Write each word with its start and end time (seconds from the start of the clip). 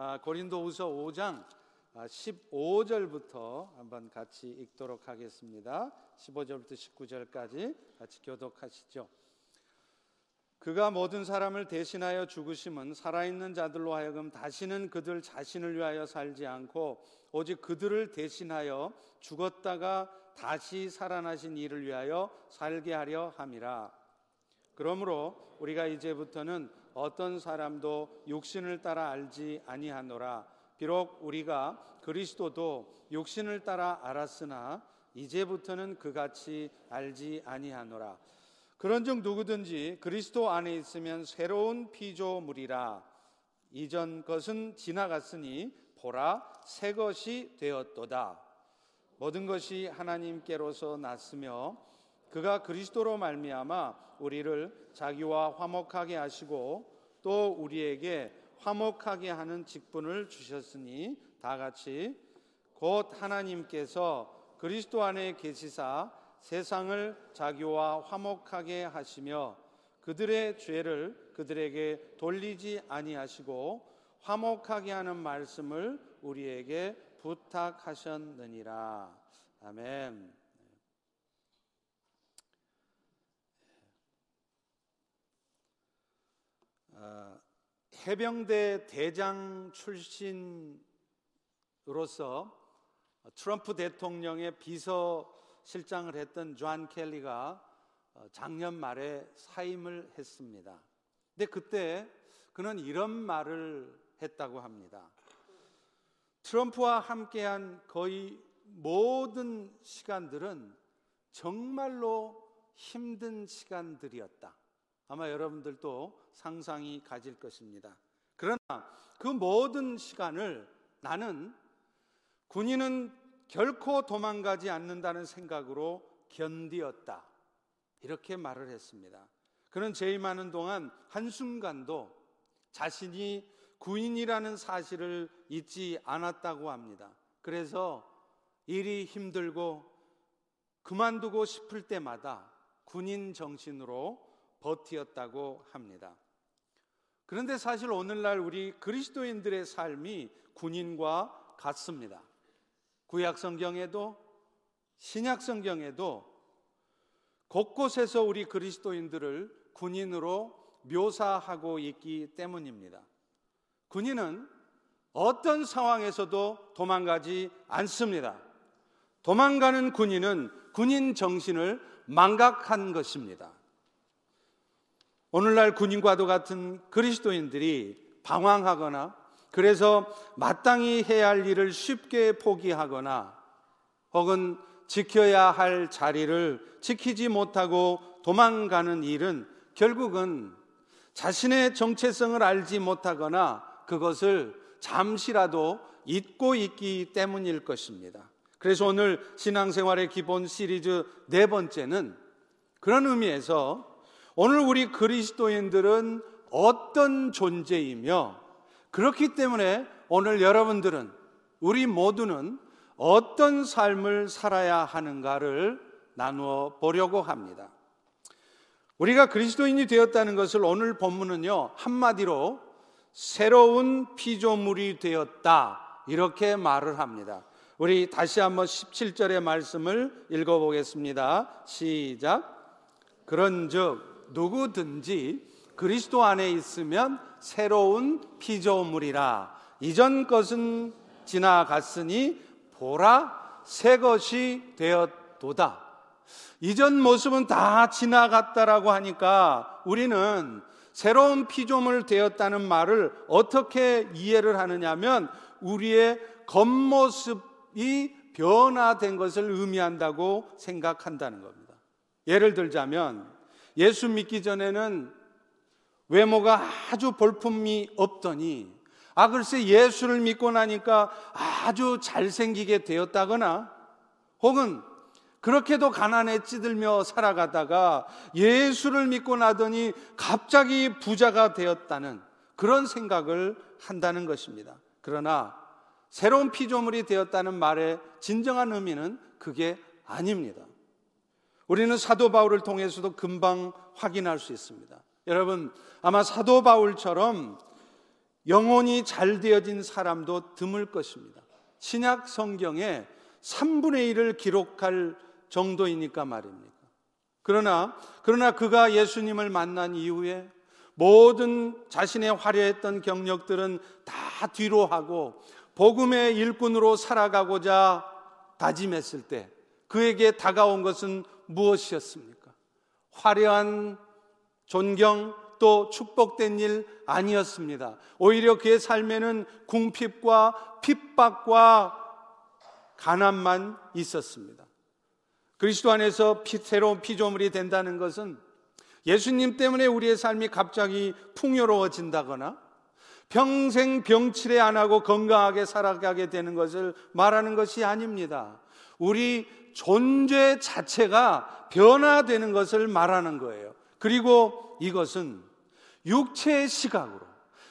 아, 0.00 0.16
고린도후서 0.20 0.90
5장 0.90 1.44
15절부터 1.92 3.66
아, 3.66 3.78
한번 3.78 4.08
같이 4.08 4.46
읽도록 4.48 5.08
하겠습니다. 5.08 5.90
15절부터 6.18 6.74
19절까지 6.74 7.74
같이 7.98 8.22
교독하시죠. 8.22 9.08
그가 10.60 10.92
모든 10.92 11.24
사람을 11.24 11.66
대신하여 11.66 12.26
죽으심은 12.26 12.94
살아있는 12.94 13.54
자들로 13.54 13.92
하여금 13.92 14.30
다시는 14.30 14.88
그들 14.90 15.20
자신을 15.20 15.74
위하여 15.74 16.06
살지 16.06 16.46
않고 16.46 17.02
오직 17.32 17.60
그들을 17.60 18.12
대신하여 18.12 18.92
죽었다가 19.18 20.08
다시 20.36 20.90
살아나신 20.90 21.58
이를 21.58 21.84
위하여 21.84 22.30
살게 22.50 22.94
하려 22.94 23.34
함이라. 23.36 23.92
그러므로 24.76 25.56
우리가 25.58 25.88
이제부터는 25.88 26.70
어떤 27.00 27.38
사람도 27.38 28.24
육신을 28.26 28.82
따라 28.82 29.10
알지 29.10 29.62
아니하노라. 29.66 30.44
비록 30.76 31.20
우리가 31.22 32.00
그리스도도 32.02 33.06
육신을 33.12 33.60
따라 33.60 34.00
알았으나 34.02 34.82
이제부터는 35.14 35.98
그같이 35.98 36.70
알지 36.90 37.42
아니하노라. 37.44 38.18
그런즉 38.78 39.22
누구든지 39.22 39.98
그리스도 40.00 40.50
안에 40.50 40.74
있으면 40.74 41.24
새로운 41.24 41.92
피조물이라. 41.92 43.04
이전 43.70 44.24
것은 44.24 44.74
지나갔으니 44.74 45.72
보라 46.00 46.42
새 46.64 46.94
것이 46.94 47.54
되었도다. 47.58 48.40
모든 49.18 49.46
것이 49.46 49.86
하나님께로서 49.86 50.96
났으며 50.96 51.76
그가 52.30 52.62
그리스도로 52.62 53.16
말미암아 53.16 54.08
우리를 54.20 54.90
자기와 54.92 55.52
화목하게 55.52 56.16
하시고 56.16 56.98
또 57.22 57.54
우리에게 57.58 58.32
화목하게 58.58 59.30
하는 59.30 59.64
직분을 59.64 60.28
주셨으니 60.28 61.16
다 61.40 61.56
같이 61.56 62.18
곧 62.74 63.10
하나님께서 63.20 64.56
그리스도 64.58 65.02
안에 65.02 65.36
계시사 65.36 66.12
세상을 66.40 67.30
자기와 67.32 68.02
화목하게 68.02 68.84
하시며 68.84 69.56
그들의 70.00 70.58
죄를 70.58 71.32
그들에게 71.34 72.14
돌리지 72.18 72.80
아니하시고 72.88 73.88
화목하게 74.20 74.92
하는 74.92 75.16
말씀을 75.16 75.98
우리에게 76.22 76.96
부탁하셨느니라. 77.20 79.10
아멘. 79.62 80.37
어, 87.00 87.40
해병대 88.08 88.88
대장 88.88 89.70
출신으로서 89.72 90.82
트럼프 93.36 93.76
대통령의 93.76 94.58
비서실장을 94.58 96.16
했던 96.16 96.56
존 96.56 96.88
켈리가 96.88 97.64
어, 98.14 98.26
작년 98.32 98.74
말에 98.74 99.30
사임을 99.36 100.12
했습니다. 100.18 100.82
근데 101.36 101.46
그때 101.46 102.10
그는 102.52 102.80
이런 102.80 103.10
말을 103.10 103.96
했다고 104.20 104.58
합니다. 104.58 105.08
트럼프와 106.42 106.98
함께한 106.98 107.80
거의 107.86 108.42
모든 108.64 109.72
시간들은 109.82 110.76
정말로 111.30 112.42
힘든 112.74 113.46
시간들이었다. 113.46 114.56
아마 115.08 115.30
여러분들도 115.30 116.28
상상이 116.32 117.02
가질 117.02 117.40
것입니다. 117.40 117.96
그러나 118.36 118.58
그 119.18 119.26
모든 119.26 119.96
시간을 119.96 120.68
나는 121.00 121.54
군인은 122.48 123.16
결코 123.48 124.04
도망가지 124.04 124.68
않는다는 124.68 125.24
생각으로 125.24 126.06
견디었다. 126.28 127.24
이렇게 128.00 128.36
말을 128.36 128.68
했습니다. 128.68 129.26
그는 129.70 129.92
재임하는 129.92 130.50
동안 130.50 130.90
한순간도 131.08 132.14
자신이 132.70 133.48
군인이라는 133.78 134.56
사실을 134.56 135.30
잊지 135.48 135.98
않았다고 136.04 136.70
합니다. 136.70 137.14
그래서 137.40 138.06
일이 138.66 139.04
힘들고 139.04 139.90
그만두고 140.82 141.44
싶을 141.46 141.86
때마다 141.86 142.52
군인 142.84 143.32
정신으로 143.32 144.27
버티었다고 144.60 145.64
합니다. 145.70 146.16
그런데 147.26 147.58
사실 147.58 147.92
오늘날 147.92 148.38
우리 148.38 148.72
그리스도인들의 148.80 149.66
삶이 149.66 150.30
군인과 150.54 151.56
같습니다. 151.58 152.22
구약 153.06 153.38
성경에도 153.38 154.16
신약 154.98 155.42
성경에도 155.42 156.24
곳곳에서 157.48 158.22
우리 158.22 158.44
그리스도인들을 158.44 159.70
군인으로 159.72 160.58
묘사하고 160.82 161.78
있기 161.78 162.34
때문입니다. 162.36 163.00
군인은 163.88 164.48
어떤 165.12 165.64
상황에서도 165.64 166.74
도망가지 166.74 167.50
않습니다. 167.68 168.40
도망가는 169.22 169.92
군인은 169.92 170.50
군인 170.72 171.14
정신을 171.14 171.80
망각한 172.06 172.92
것입니다. 172.92 173.52
오늘날 175.30 175.74
군인과도 175.74 176.26
같은 176.26 176.80
그리스도인들이 176.90 177.96
방황하거나 178.22 179.14
그래서 179.50 180.06
마땅히 180.36 181.02
해야 181.02 181.28
할 181.28 181.46
일을 181.46 181.72
쉽게 181.72 182.32
포기하거나 182.32 183.36
혹은 184.14 184.58
지켜야 184.86 185.50
할 185.50 185.90
자리를 185.90 186.78
지키지 186.80 187.28
못하고 187.28 188.00
도망가는 188.22 189.04
일은 189.04 189.46
결국은 189.74 190.54
자신의 191.12 191.74
정체성을 191.74 192.42
알지 192.42 192.78
못하거나 192.78 193.64
그것을 193.86 194.54
잠시라도 194.80 195.80
잊고 196.04 196.54
있기 196.54 197.12
때문일 197.12 197.64
것입니다. 197.64 198.30
그래서 198.58 198.86
오늘 198.86 199.20
신앙생활의 199.36 200.08
기본 200.08 200.46
시리즈 200.46 201.04
네 201.26 201.46
번째는 201.46 202.16
그런 202.80 203.06
의미에서 203.06 203.97
오늘 204.40 204.60
우리 204.60 204.92
그리스도인들은 204.92 206.22
어떤 206.52 207.32
존재이며 207.32 208.38
그렇기 208.92 209.34
때문에 209.34 209.84
오늘 210.08 210.40
여러분들은 210.40 211.10
우리 211.58 211.88
모두는 211.88 212.60
어떤 212.96 213.64
삶을 213.64 214.28
살아야 214.28 214.84
하는가를 214.84 215.80
나누어 216.14 216.76
보려고 216.78 217.20
합니다. 217.20 217.68
우리가 218.98 219.26
그리스도인이 219.26 219.88
되었다는 219.88 220.36
것을 220.36 220.64
오늘 220.64 220.98
본문은요, 220.98 221.72
한마디로 221.74 222.60
새로운 223.12 224.14
피조물이 224.14 225.00
되었다. 225.00 226.04
이렇게 226.06 226.54
말을 226.54 227.00
합니다. 227.00 227.42
우리 227.76 228.08
다시 228.08 228.38
한번 228.38 228.66
17절의 228.66 229.42
말씀을 229.42 230.26
읽어보겠습니다. 230.30 231.64
시작. 231.66 232.54
그런 233.24 233.68
즉, 233.68 234.07
누구든지 234.32 235.46
그리스도 235.76 236.24
안에 236.24 236.50
있으면 236.50 237.20
새로운 237.40 238.20
피조물이라. 238.38 239.56
이전 239.80 240.26
것은 240.26 240.92
지나갔으니 241.24 242.40
보라, 242.78 243.62
새 243.64 243.98
것이 243.98 244.74
되었도다. 244.76 245.80
이전 246.60 247.00
모습은 247.00 247.46
다 247.46 247.90
지나갔다라고 247.90 248.90
하니까 248.90 249.82
우리는 249.84 250.62
새로운 250.92 251.46
피조물 251.46 252.06
되었다는 252.06 252.66
말을 252.66 253.12
어떻게 253.28 254.08
이해를 254.14 254.58
하느냐면 254.58 255.28
우리의 255.60 256.18
겉모습이 256.46 258.16
변화된 258.34 259.16
것을 259.16 259.50
의미한다고 259.50 260.48
생각한다는 260.56 261.42
겁니다. 261.42 261.74
예를 262.26 262.54
들자면 262.54 263.37
예수 263.78 264.08
믿기 264.08 264.42
전에는 264.42 265.12
외모가 266.08 266.62
아주 266.90 267.12
볼품이 267.12 267.90
없더니 267.96 268.76
아 269.14 269.28
글쎄 269.28 269.64
예수를 269.64 270.20
믿고 270.20 270.50
나니까 270.50 271.10
아주 271.64 271.98
잘생기게 272.02 272.78
되었다거나 272.84 273.72
혹은 274.40 274.82
그렇게도 275.40 275.90
가난에 275.90 276.40
찌들며 276.40 277.04
살아가다가 277.04 278.06
예수를 278.34 279.06
믿고 279.06 279.36
나더니 279.36 279.92
갑자기 280.16 280.98
부자가 280.98 281.54
되었다는 281.54 282.20
그런 282.56 282.86
생각을 282.86 283.56
한다는 283.80 284.26
것입니다. 284.26 284.74
그러나 285.00 285.54
새로운 286.10 286.50
피조물이 286.50 287.04
되었다는 287.04 287.54
말의 287.54 288.00
진정한 288.20 288.72
의미는 288.72 289.20
그게 289.38 289.78
아닙니다. 290.04 290.67
우리는 291.68 291.96
사도 291.96 292.30
바울을 292.30 292.60
통해서도 292.60 293.12
금방 293.12 293.72
확인할 293.94 294.38
수 294.38 294.52
있습니다. 294.52 294.98
여러분, 295.26 295.72
아마 296.00 296.22
사도 296.22 296.62
바울처럼 296.62 297.58
영혼이 298.46 299.04
잘 299.04 299.40
되어진 299.40 299.82
사람도 299.82 300.54
드물 300.54 300.86
것입니다. 300.86 301.42
신약 301.78 302.28
성경에 302.28 303.06
3분의 303.42 304.14
1을 304.14 304.36
기록할 304.38 305.16
정도이니까 305.50 306.24
말입니다. 306.24 306.72
그러나, 307.42 307.94
그러나 308.22 308.52
그가 308.52 308.92
예수님을 308.92 309.50
만난 309.50 309.94
이후에 309.94 310.50
모든 310.94 311.76
자신의 311.90 312.34
화려했던 312.34 313.02
경력들은 313.02 313.78
다 314.04 314.46
뒤로 314.48 314.86
하고 314.86 315.40
복음의 315.74 316.34
일꾼으로 316.34 316.96
살아가고자 316.96 318.04
다짐했을 318.58 319.22
때 319.22 319.48
그에게 319.86 320.32
다가온 320.32 320.82
것은 320.82 321.24
무엇이었습니까? 321.48 322.52
화려한 323.10 323.98
존경 324.66 325.34
또 325.58 325.90
축복된 325.90 326.60
일 326.60 326.86
아니었습니다. 327.06 327.96
오히려 328.18 328.58
그의 328.58 328.78
삶에는 328.78 329.44
궁핍과 329.66 330.80
핍박과 330.82 331.94
가난만 332.96 333.76
있었습니다. 333.94 334.64
그리스도 335.56 335.90
안에서 335.90 336.42
피, 336.44 336.58
새로운 336.58 337.00
피조물이 337.00 337.50
된다는 337.50 337.98
것은 337.98 338.38
예수님 339.06 339.56
때문에 339.56 339.86
우리의 339.86 340.16
삶이 340.16 340.48
갑자기 340.48 341.14
풍요로워진다거나 341.34 342.58
평생 343.28 344.02
병치레 344.02 344.58
안 344.58 344.76
하고 344.76 345.02
건강하게 345.02 345.64
살아가게 345.64 346.30
되는 346.30 346.54
것을 346.54 346.94
말하는 347.12 347.54
것이 347.54 347.84
아닙니다. 347.84 348.60
우리 348.98 349.46
존재 349.78 350.58
자체가 350.58 351.68
변화되는 351.70 352.50
것을 352.50 352.88
말하는 352.88 353.38
거예요. 353.38 353.74
그리고 354.00 354.76
이것은 354.80 355.40
육체의 356.04 356.68
시각으로, 356.68 357.20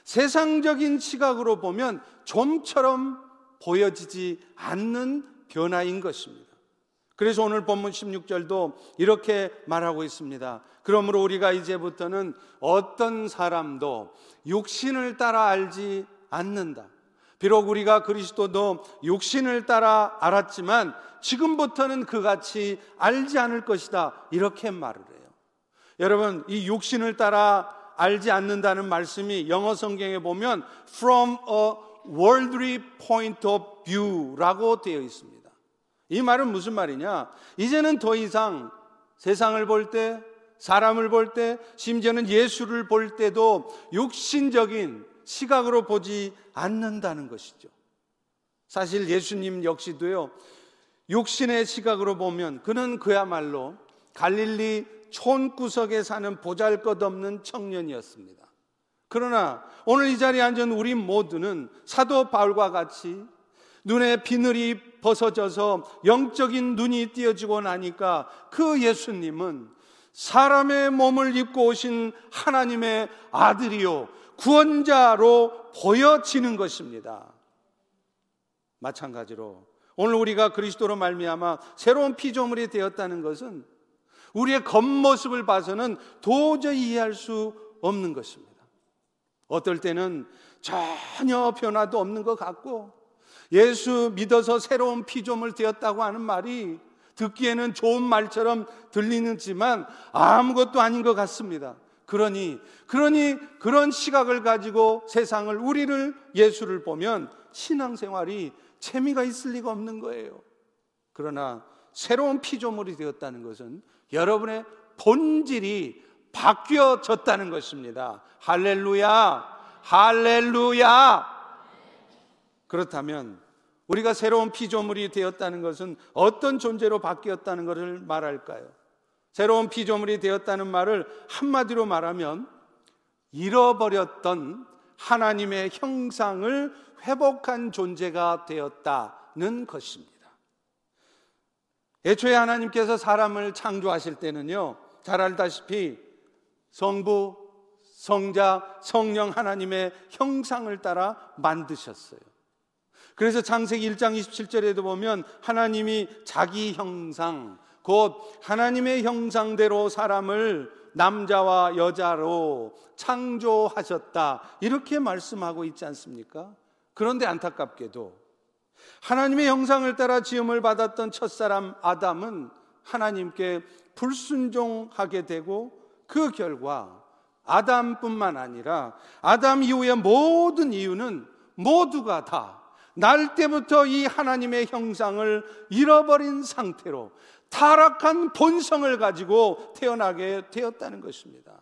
세상적인 0.06 1.00
시각으로 1.00 1.60
보면 1.60 2.02
좀처럼 2.24 3.22
보여지지 3.62 4.40
않는 4.56 5.28
변화인 5.50 6.00
것입니다. 6.00 6.48
그래서 7.18 7.44
오늘 7.44 7.66
본문 7.66 7.92
16절도 7.92 8.76
이렇게 8.98 9.52
말하고 9.66 10.06
있습니다. 10.06 10.62
그러므로 10.84 11.22
우리가 11.24 11.52
이제부터는 11.52 12.36
어떤 12.62 13.28
사람도 13.28 14.14
육신을 14.46 15.18
따라 15.18 15.48
알지 15.48 16.06
않는다. 16.30 16.88
비록 17.40 17.70
우리가 17.70 18.04
그리스도도 18.04 18.84
육신을 19.04 19.66
따라 19.66 20.18
알았지만 20.20 20.96
지금부터는 21.22 22.06
그같이 22.06 22.80
알지 22.98 23.38
않을 23.40 23.66
것이다. 23.66 24.14
이렇게 24.32 24.72
말을 24.72 25.02
해요. 25.02 25.28
여러분, 26.00 26.44
이 26.48 26.68
육신을 26.68 27.18
따라 27.18 27.76
알지 27.96 28.32
않는다는 28.32 28.88
말씀이 28.88 29.50
영어 29.50 29.76
성경에 29.76 30.20
보면 30.20 30.64
from 30.90 31.38
a 31.50 31.74
worldly 32.08 32.80
point 33.00 33.46
of 33.48 33.84
view라고 33.84 34.82
되어 34.82 35.02
있습니다. 35.02 35.50
이 36.10 36.22
말은 36.22 36.52
무슨 36.52 36.74
말이냐? 36.74 37.30
이제는 37.58 38.00
더 38.00 38.16
이상 38.16 38.72
세상을 39.18 39.64
볼 39.66 39.90
때, 39.90 40.24
사람을 40.60 41.10
볼 41.10 41.34
때, 41.34 41.58
심지어는 41.76 42.30
예수를 42.30 42.88
볼 42.88 43.16
때도 43.16 43.68
육신적인 43.94 45.06
시각으로 45.28 45.82
보지 45.84 46.34
않는다는 46.54 47.28
것이죠. 47.28 47.68
사실 48.70 49.10
예수님 49.10 49.66
역시도요, 49.66 50.32
육신의 51.10 51.66
시각으로 51.66 52.18
보면 52.18 52.64
그는 52.64 52.98
그야말로 52.98 53.76
갈릴리 54.14 54.86
촌구석에 55.10 56.04
사는 56.04 56.40
보잘 56.40 56.82
것 56.82 57.04
없는 57.04 57.44
청년이었습니다. 57.44 58.46
그러나 59.10 59.64
오늘 59.86 60.08
이 60.08 60.18
자리에 60.18 60.42
앉은 60.42 60.72
우리 60.72 60.96
모두는 60.96 61.70
사도 61.86 62.30
바울과 62.30 62.72
같이 62.72 63.26
눈에 63.84 64.24
비늘이 64.24 65.02
벗어져서 65.02 66.02
영적인 66.06 66.76
눈이 66.76 67.08
띄어지고 67.08 67.62
나니까 67.62 68.30
그 68.50 68.82
예수님은 68.82 69.70
사람의 70.14 70.90
몸을 70.92 71.36
입고 71.36 71.68
오신 71.68 72.12
하나님의 72.32 73.10
아들이요 73.32 74.10
구원자로 74.38 75.72
보여지는 75.82 76.56
것입니다. 76.56 77.34
마찬가지로 78.80 79.66
오늘 79.96 80.16
우리가 80.16 80.54
그리스도로 80.54 80.96
말미암아 80.96 81.60
새로운 81.76 82.16
피조물이 82.16 82.68
되었다는 82.68 83.22
것은 83.22 83.66
우리의 84.34 84.64
겉모습을 84.64 85.46
봐서는 85.46 85.98
도저히 86.22 86.92
이해할 86.92 87.14
수 87.14 87.54
없는 87.82 88.14
것입니다. 88.14 88.54
어떨 89.48 89.80
때는 89.80 90.28
전혀 90.62 91.52
변화도 91.52 92.00
없는 92.00 92.24
것 92.24 92.36
같고 92.36 92.92
예수 93.52 94.12
믿어서 94.14 94.60
새로운 94.60 95.06
피조물 95.06 95.54
되었다고 95.54 96.04
하는 96.04 96.22
말이 96.22 96.80
듣기에는 97.16 97.74
좋은 97.74 98.04
말처럼 98.04 98.68
들리는지만 98.92 99.88
아무것도 100.12 100.80
아닌 100.80 101.02
것 101.02 101.16
같습니다. 101.16 101.76
그러니, 102.08 102.60
그러니 102.88 103.38
그런 103.60 103.92
시각을 103.92 104.42
가지고 104.42 105.06
세상을, 105.10 105.56
우리를, 105.56 106.16
예수를 106.34 106.84
보면 106.84 107.30
신앙생활이 107.52 108.54
재미가 108.80 109.24
있을 109.24 109.52
리가 109.52 109.70
없는 109.70 110.00
거예요. 110.00 110.42
그러나 111.12 111.66
새로운 111.92 112.40
피조물이 112.40 112.96
되었다는 112.96 113.44
것은 113.44 113.82
여러분의 114.14 114.64
본질이 114.98 116.02
바뀌어졌다는 116.32 117.50
것입니다. 117.50 118.24
할렐루야! 118.40 119.58
할렐루야! 119.82 121.38
그렇다면 122.68 123.42
우리가 123.88 124.14
새로운 124.14 124.52
피조물이 124.52 125.10
되었다는 125.10 125.62
것은 125.62 125.98
어떤 126.14 126.58
존재로 126.58 127.00
바뀌었다는 127.00 127.66
것을 127.66 128.00
말할까요? 128.00 128.66
새로운 129.38 129.70
피조물이 129.70 130.20
되었다는 130.20 130.66
말을 130.66 131.06
한마디로 131.30 131.86
말하면 131.86 132.50
잃어버렸던 133.32 134.66
하나님의 134.98 135.70
형상을 135.74 136.74
회복한 137.04 137.72
존재가 137.72 138.48
되었다는 138.48 139.68
것입니다. 139.68 140.12
애초에 142.04 142.34
하나님께서 142.34 142.98
사람을 142.98 143.54
창조하실 143.54 144.16
때는요, 144.16 144.76
잘 145.04 145.22
알다시피 145.22 146.00
성부, 146.72 147.38
성자, 147.94 148.80
성령 148.82 149.30
하나님의 149.30 149.94
형상을 150.10 150.76
따라 150.82 151.16
만드셨어요. 151.38 152.20
그래서 153.14 153.44
창세기 153.44 153.88
1장 153.92 154.20
27절에도 154.20 154.82
보면 154.82 155.24
하나님이 155.42 156.08
자기 156.26 156.74
형상, 156.74 157.60
곧 157.88 158.18
하나님의 158.44 159.04
형상대로 159.04 159.88
사람을 159.88 160.70
남자와 160.92 161.78
여자로 161.78 162.74
창조하셨다. 162.98 164.42
이렇게 164.60 165.00
말씀하고 165.00 165.64
있지 165.64 165.86
않습니까? 165.86 166.54
그런데 166.94 167.26
안타깝게도 167.26 168.12
하나님의 169.04 169.48
형상을 169.48 169.96
따라 169.96 170.20
지음을 170.20 170.60
받았던 170.60 171.12
첫사람 171.12 171.76
아담은 171.82 172.50
하나님께 172.84 173.64
불순종하게 173.96 175.26
되고 175.26 175.72
그 176.08 176.32
결과 176.32 177.02
아담뿐만 177.46 178.36
아니라 178.36 178.98
아담 179.22 179.64
이후의 179.64 179.96
모든 179.96 180.74
이유는 180.74 181.26
모두가 181.56 182.26
다 182.26 182.68
날 182.98 183.36
때부터 183.36 183.86
이 183.86 184.08
하나님의 184.08 184.66
형상을 184.72 185.44
잃어버린 185.70 186.42
상태로 186.42 187.12
타락한 187.50 188.34
본성을 188.34 188.98
가지고 188.98 189.74
태어나게 189.76 190.44
되었다는 190.52 191.02
것입니다. 191.02 191.62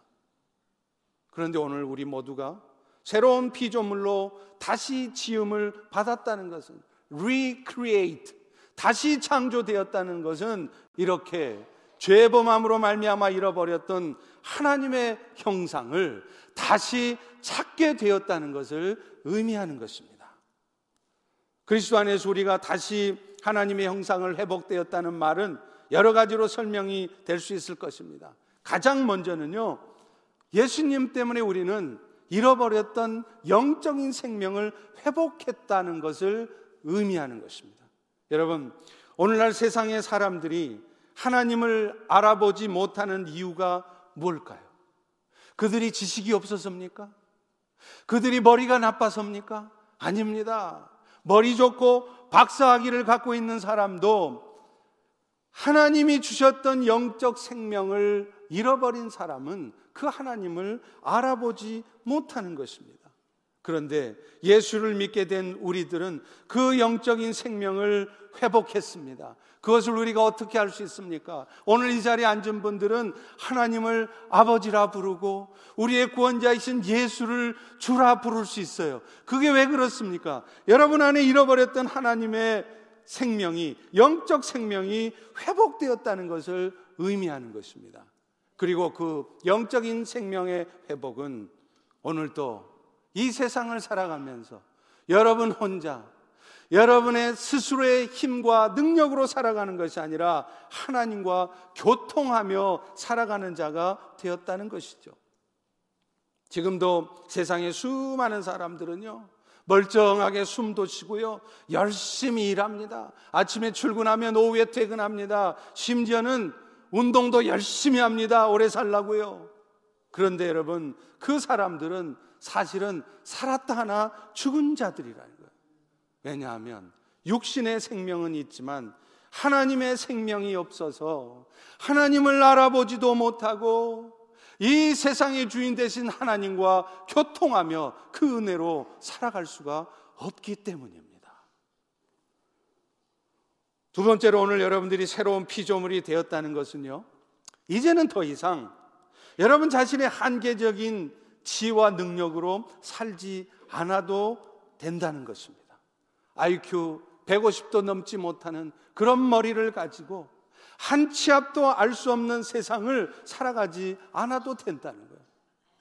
그런데 1.31 1.57
오늘 1.59 1.83
우리 1.83 2.05
모두가 2.05 2.61
새로운 3.03 3.51
피조물로 3.51 4.41
다시 4.59 5.13
지음을 5.13 5.73
받았다는 5.91 6.49
것은 6.49 6.81
recreate 7.11 8.35
다시 8.75 9.19
창조되었다는 9.21 10.21
것은 10.21 10.69
이렇게 10.97 11.63
죄범함으로 11.97 12.79
말미암아 12.79 13.29
잃어버렸던 13.29 14.17
하나님의 14.41 15.17
형상을 15.35 16.23
다시 16.53 17.17
찾게 17.41 17.97
되었다는 17.97 18.51
것을 18.51 19.01
의미하는 19.23 19.79
것입니다. 19.79 20.15
그리스도 21.65 21.97
안에서 21.97 22.29
우리가 22.29 22.59
다시 22.59 23.17
하나님의 23.43 23.85
형상을 23.87 24.37
회복되었다는 24.37 25.13
말은 25.13 25.57
여러 25.91 26.13
가지로 26.13 26.47
설명이 26.47 27.09
될 27.25 27.39
수 27.39 27.53
있을 27.53 27.75
것입니다. 27.75 28.33
가장 28.63 29.05
먼저는요, 29.05 29.79
예수님 30.53 31.13
때문에 31.13 31.41
우리는 31.41 31.99
잃어버렸던 32.29 33.23
영적인 33.47 34.11
생명을 34.11 34.73
회복했다는 35.05 35.99
것을 35.99 36.49
의미하는 36.83 37.41
것입니다. 37.41 37.85
여러분, 38.31 38.73
오늘날 39.17 39.53
세상의 39.53 40.01
사람들이 40.01 40.81
하나님을 41.13 42.05
알아보지 42.07 42.67
못하는 42.67 43.27
이유가 43.27 43.85
뭘까요? 44.13 44.59
그들이 45.55 45.91
지식이 45.91 46.33
없어서입니까? 46.33 47.09
그들이 48.05 48.41
머리가 48.41 48.79
나빠서입니까? 48.79 49.71
아닙니다. 49.99 50.89
머리 51.21 51.55
좋고 51.55 52.29
박사학위를 52.29 53.05
갖고 53.05 53.33
있는 53.33 53.59
사람도 53.59 54.44
하나님이 55.55 56.19
주셨던 56.19 56.85
영적 56.85 57.38
생명을 57.38 58.31
잃어버린 58.50 59.09
사람은 59.09 59.71
그 59.93 60.05
하나님을 60.05 60.81
알아보지 61.01 61.83
못하는 62.03 62.55
것입니다. 62.55 63.09
그런데 63.62 64.15
예수를 64.43 64.95
믿게 64.95 65.25
된 65.25 65.57
우리들은 65.62 66.21
그 66.47 66.77
영적인 66.77 67.31
생명을 67.31 68.09
회복했습니다. 68.41 69.35
그것을 69.62 69.97
우리가 69.97 70.24
어떻게 70.24 70.59
할 70.59 70.69
수 70.69 70.83
있습니까? 70.83 71.47
오늘 71.65 71.89
이 71.89 72.03
자리에 72.03 72.25
앉은 72.25 72.62
분들은 72.62 73.13
하나님을 73.39 74.09
아버지라 74.29 74.91
부르고 74.91 75.55
우리의 75.77 76.12
구원자이신 76.12 76.85
예수를 76.85 77.55
주라 77.79 78.19
부를 78.19 78.45
수 78.45 78.59
있어요. 78.59 79.01
그게 79.25 79.50
왜 79.50 79.65
그렇습니까? 79.65 80.43
여러분 80.67 81.01
안에 81.01 81.24
잃어버렸던 81.24 81.88
하나님의 81.88 82.84
생명이, 83.05 83.77
영적 83.95 84.43
생명이 84.43 85.13
회복되었다는 85.39 86.27
것을 86.27 86.77
의미하는 86.97 87.53
것입니다. 87.53 88.05
그리고 88.55 88.93
그 88.93 89.25
영적인 89.45 90.05
생명의 90.05 90.67
회복은 90.89 91.50
오늘도 92.01 92.75
이 93.13 93.31
세상을 93.31 93.77
살아가면서 93.79 94.62
여러분 95.09 95.51
혼자 95.51 96.05
여러분의 96.71 97.35
스스로의 97.35 98.07
힘과 98.07 98.69
능력으로 98.69 99.27
살아가는 99.27 99.77
것이 99.77 100.00
아니라 100.00 100.47
하나님과 100.71 101.74
교통하며 101.75 102.95
살아가는 102.95 103.53
자가 103.53 104.15
되었다는 104.17 104.69
것이죠. 104.69 105.12
지금도 106.50 107.25
세상에 107.27 107.71
수많은 107.71 108.41
사람들은요, 108.41 109.27
멀쩡하게 109.65 110.45
숨도 110.45 110.86
쉬고요, 110.86 111.41
열심히 111.72 112.50
일합니다. 112.50 113.12
아침에 113.31 113.72
출근하면 113.72 114.36
오후에 114.36 114.65
퇴근합니다. 114.65 115.55
심지어는 115.74 116.53
운동도 116.91 117.45
열심히 117.48 118.00
합니다. 118.00 118.48
오래 118.48 118.69
살라고요. 118.69 119.50
그런데 120.12 120.48
여러분, 120.48 120.95
그 121.19 121.39
사람들은 121.39 122.15
사실은 122.39 123.03
살았다 123.24 123.75
하나 123.75 124.12
죽은 124.34 124.75
자들이라는 124.75 125.36
거예요. 125.36 125.51
왜냐하면 126.24 126.93
육신의 127.25 127.79
생명은 127.79 128.36
있지만 128.36 128.95
하나님의 129.31 129.98
생명이 129.98 130.55
없어서 130.55 131.48
하나님을 131.79 132.41
알아보지도 132.41 133.15
못하고 133.15 134.14
이 134.59 134.93
세상의 134.95 135.50
주인 135.50 135.75
되신 135.75 136.07
하나님과 136.07 137.05
교통하며 137.09 137.93
그 138.12 138.38
은혜로 138.38 138.95
살아갈 139.00 139.45
수가 139.45 139.88
없기 140.15 140.57
때문입니다. 140.57 141.05
두 143.91 144.03
번째로 144.03 144.41
오늘 144.41 144.62
여러분들이 144.62 145.05
새로운 145.05 145.45
피조물이 145.45 146.01
되었다는 146.01 146.53
것은요, 146.53 147.05
이제는 147.67 148.07
더 148.07 148.24
이상 148.24 148.74
여러분 149.39 149.69
자신의 149.69 150.07
한계적인 150.07 151.15
지와 151.43 151.91
능력으로 151.91 152.69
살지 152.81 153.50
않아도 153.69 154.38
된다는 154.77 155.25
것입니다. 155.25 155.79
IQ 156.35 157.01
150도 157.25 157.81
넘지 157.81 158.17
못하는 158.17 158.71
그런 158.93 159.29
머리를 159.29 159.71
가지고 159.71 160.29
한 160.77 161.10
치 161.12 161.32
앞도 161.32 161.74
알 161.75 161.94
수 161.94 162.12
없는 162.12 162.44
세상을 162.44 163.13
살아가지 163.24 163.98
않아도 164.12 164.55
된다는 164.55 165.08
거예요. 165.08 165.22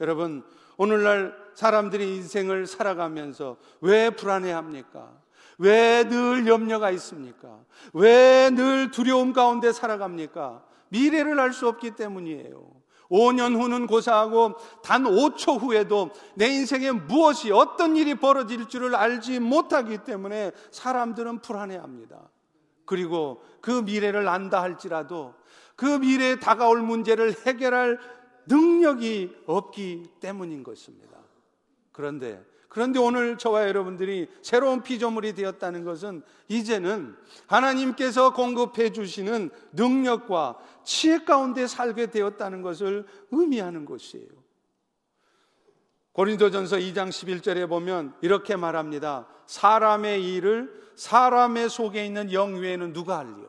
여러분, 0.00 0.44
오늘날 0.76 1.36
사람들이 1.54 2.16
인생을 2.16 2.66
살아가면서 2.66 3.56
왜 3.80 4.10
불안해합니까? 4.10 5.12
왜 5.58 6.04
늘 6.04 6.46
염려가 6.48 6.90
있습니까? 6.92 7.60
왜 7.92 8.50
늘 8.50 8.90
두려움 8.90 9.32
가운데 9.32 9.72
살아갑니까? 9.72 10.64
미래를 10.88 11.38
알 11.40 11.52
수 11.52 11.68
없기 11.68 11.92
때문이에요. 11.92 12.74
5년 13.10 13.54
후는 13.54 13.86
고사하고 13.86 14.54
단 14.82 15.04
5초 15.04 15.60
후에도 15.60 16.10
내 16.34 16.48
인생에 16.48 16.90
무엇이 16.90 17.52
어떤 17.52 17.96
일이 17.96 18.14
벌어질 18.14 18.66
줄을 18.68 18.94
알지 18.96 19.38
못하기 19.40 19.98
때문에 19.98 20.50
사람들은 20.72 21.40
불안해합니다. 21.40 22.16
그리고 22.84 23.42
그 23.60 23.70
미래를 23.70 24.28
안다 24.28 24.62
할지라도 24.62 25.34
그 25.76 25.86
미래에 25.86 26.38
다가올 26.38 26.82
문제를 26.82 27.34
해결할 27.46 27.98
능력이 28.46 29.34
없기 29.46 30.10
때문인 30.20 30.62
것입니다. 30.62 31.18
그런데 31.92 32.44
그런데 32.74 32.98
오늘 32.98 33.38
저와 33.38 33.68
여러분들이 33.68 34.28
새로운 34.42 34.82
피조물이 34.82 35.34
되었다는 35.34 35.84
것은 35.84 36.22
이제는 36.48 37.14
하나님께서 37.46 38.32
공급해 38.34 38.90
주시는 38.90 39.50
능력과 39.74 40.58
지혜 40.82 41.20
가운데 41.20 41.68
살게 41.68 42.10
되었다는 42.10 42.62
것을 42.62 43.06
의미하는 43.30 43.84
것이에요. 43.84 44.43
고린도전서 46.14 46.76
2장 46.76 47.08
11절에 47.08 47.68
보면 47.68 48.14
이렇게 48.20 48.54
말합니다. 48.54 49.26
사람의 49.46 50.24
일을 50.24 50.72
사람의 50.94 51.68
속에 51.68 52.06
있는 52.06 52.32
영 52.32 52.54
외에는 52.54 52.92
누가 52.92 53.18
알리요? 53.18 53.48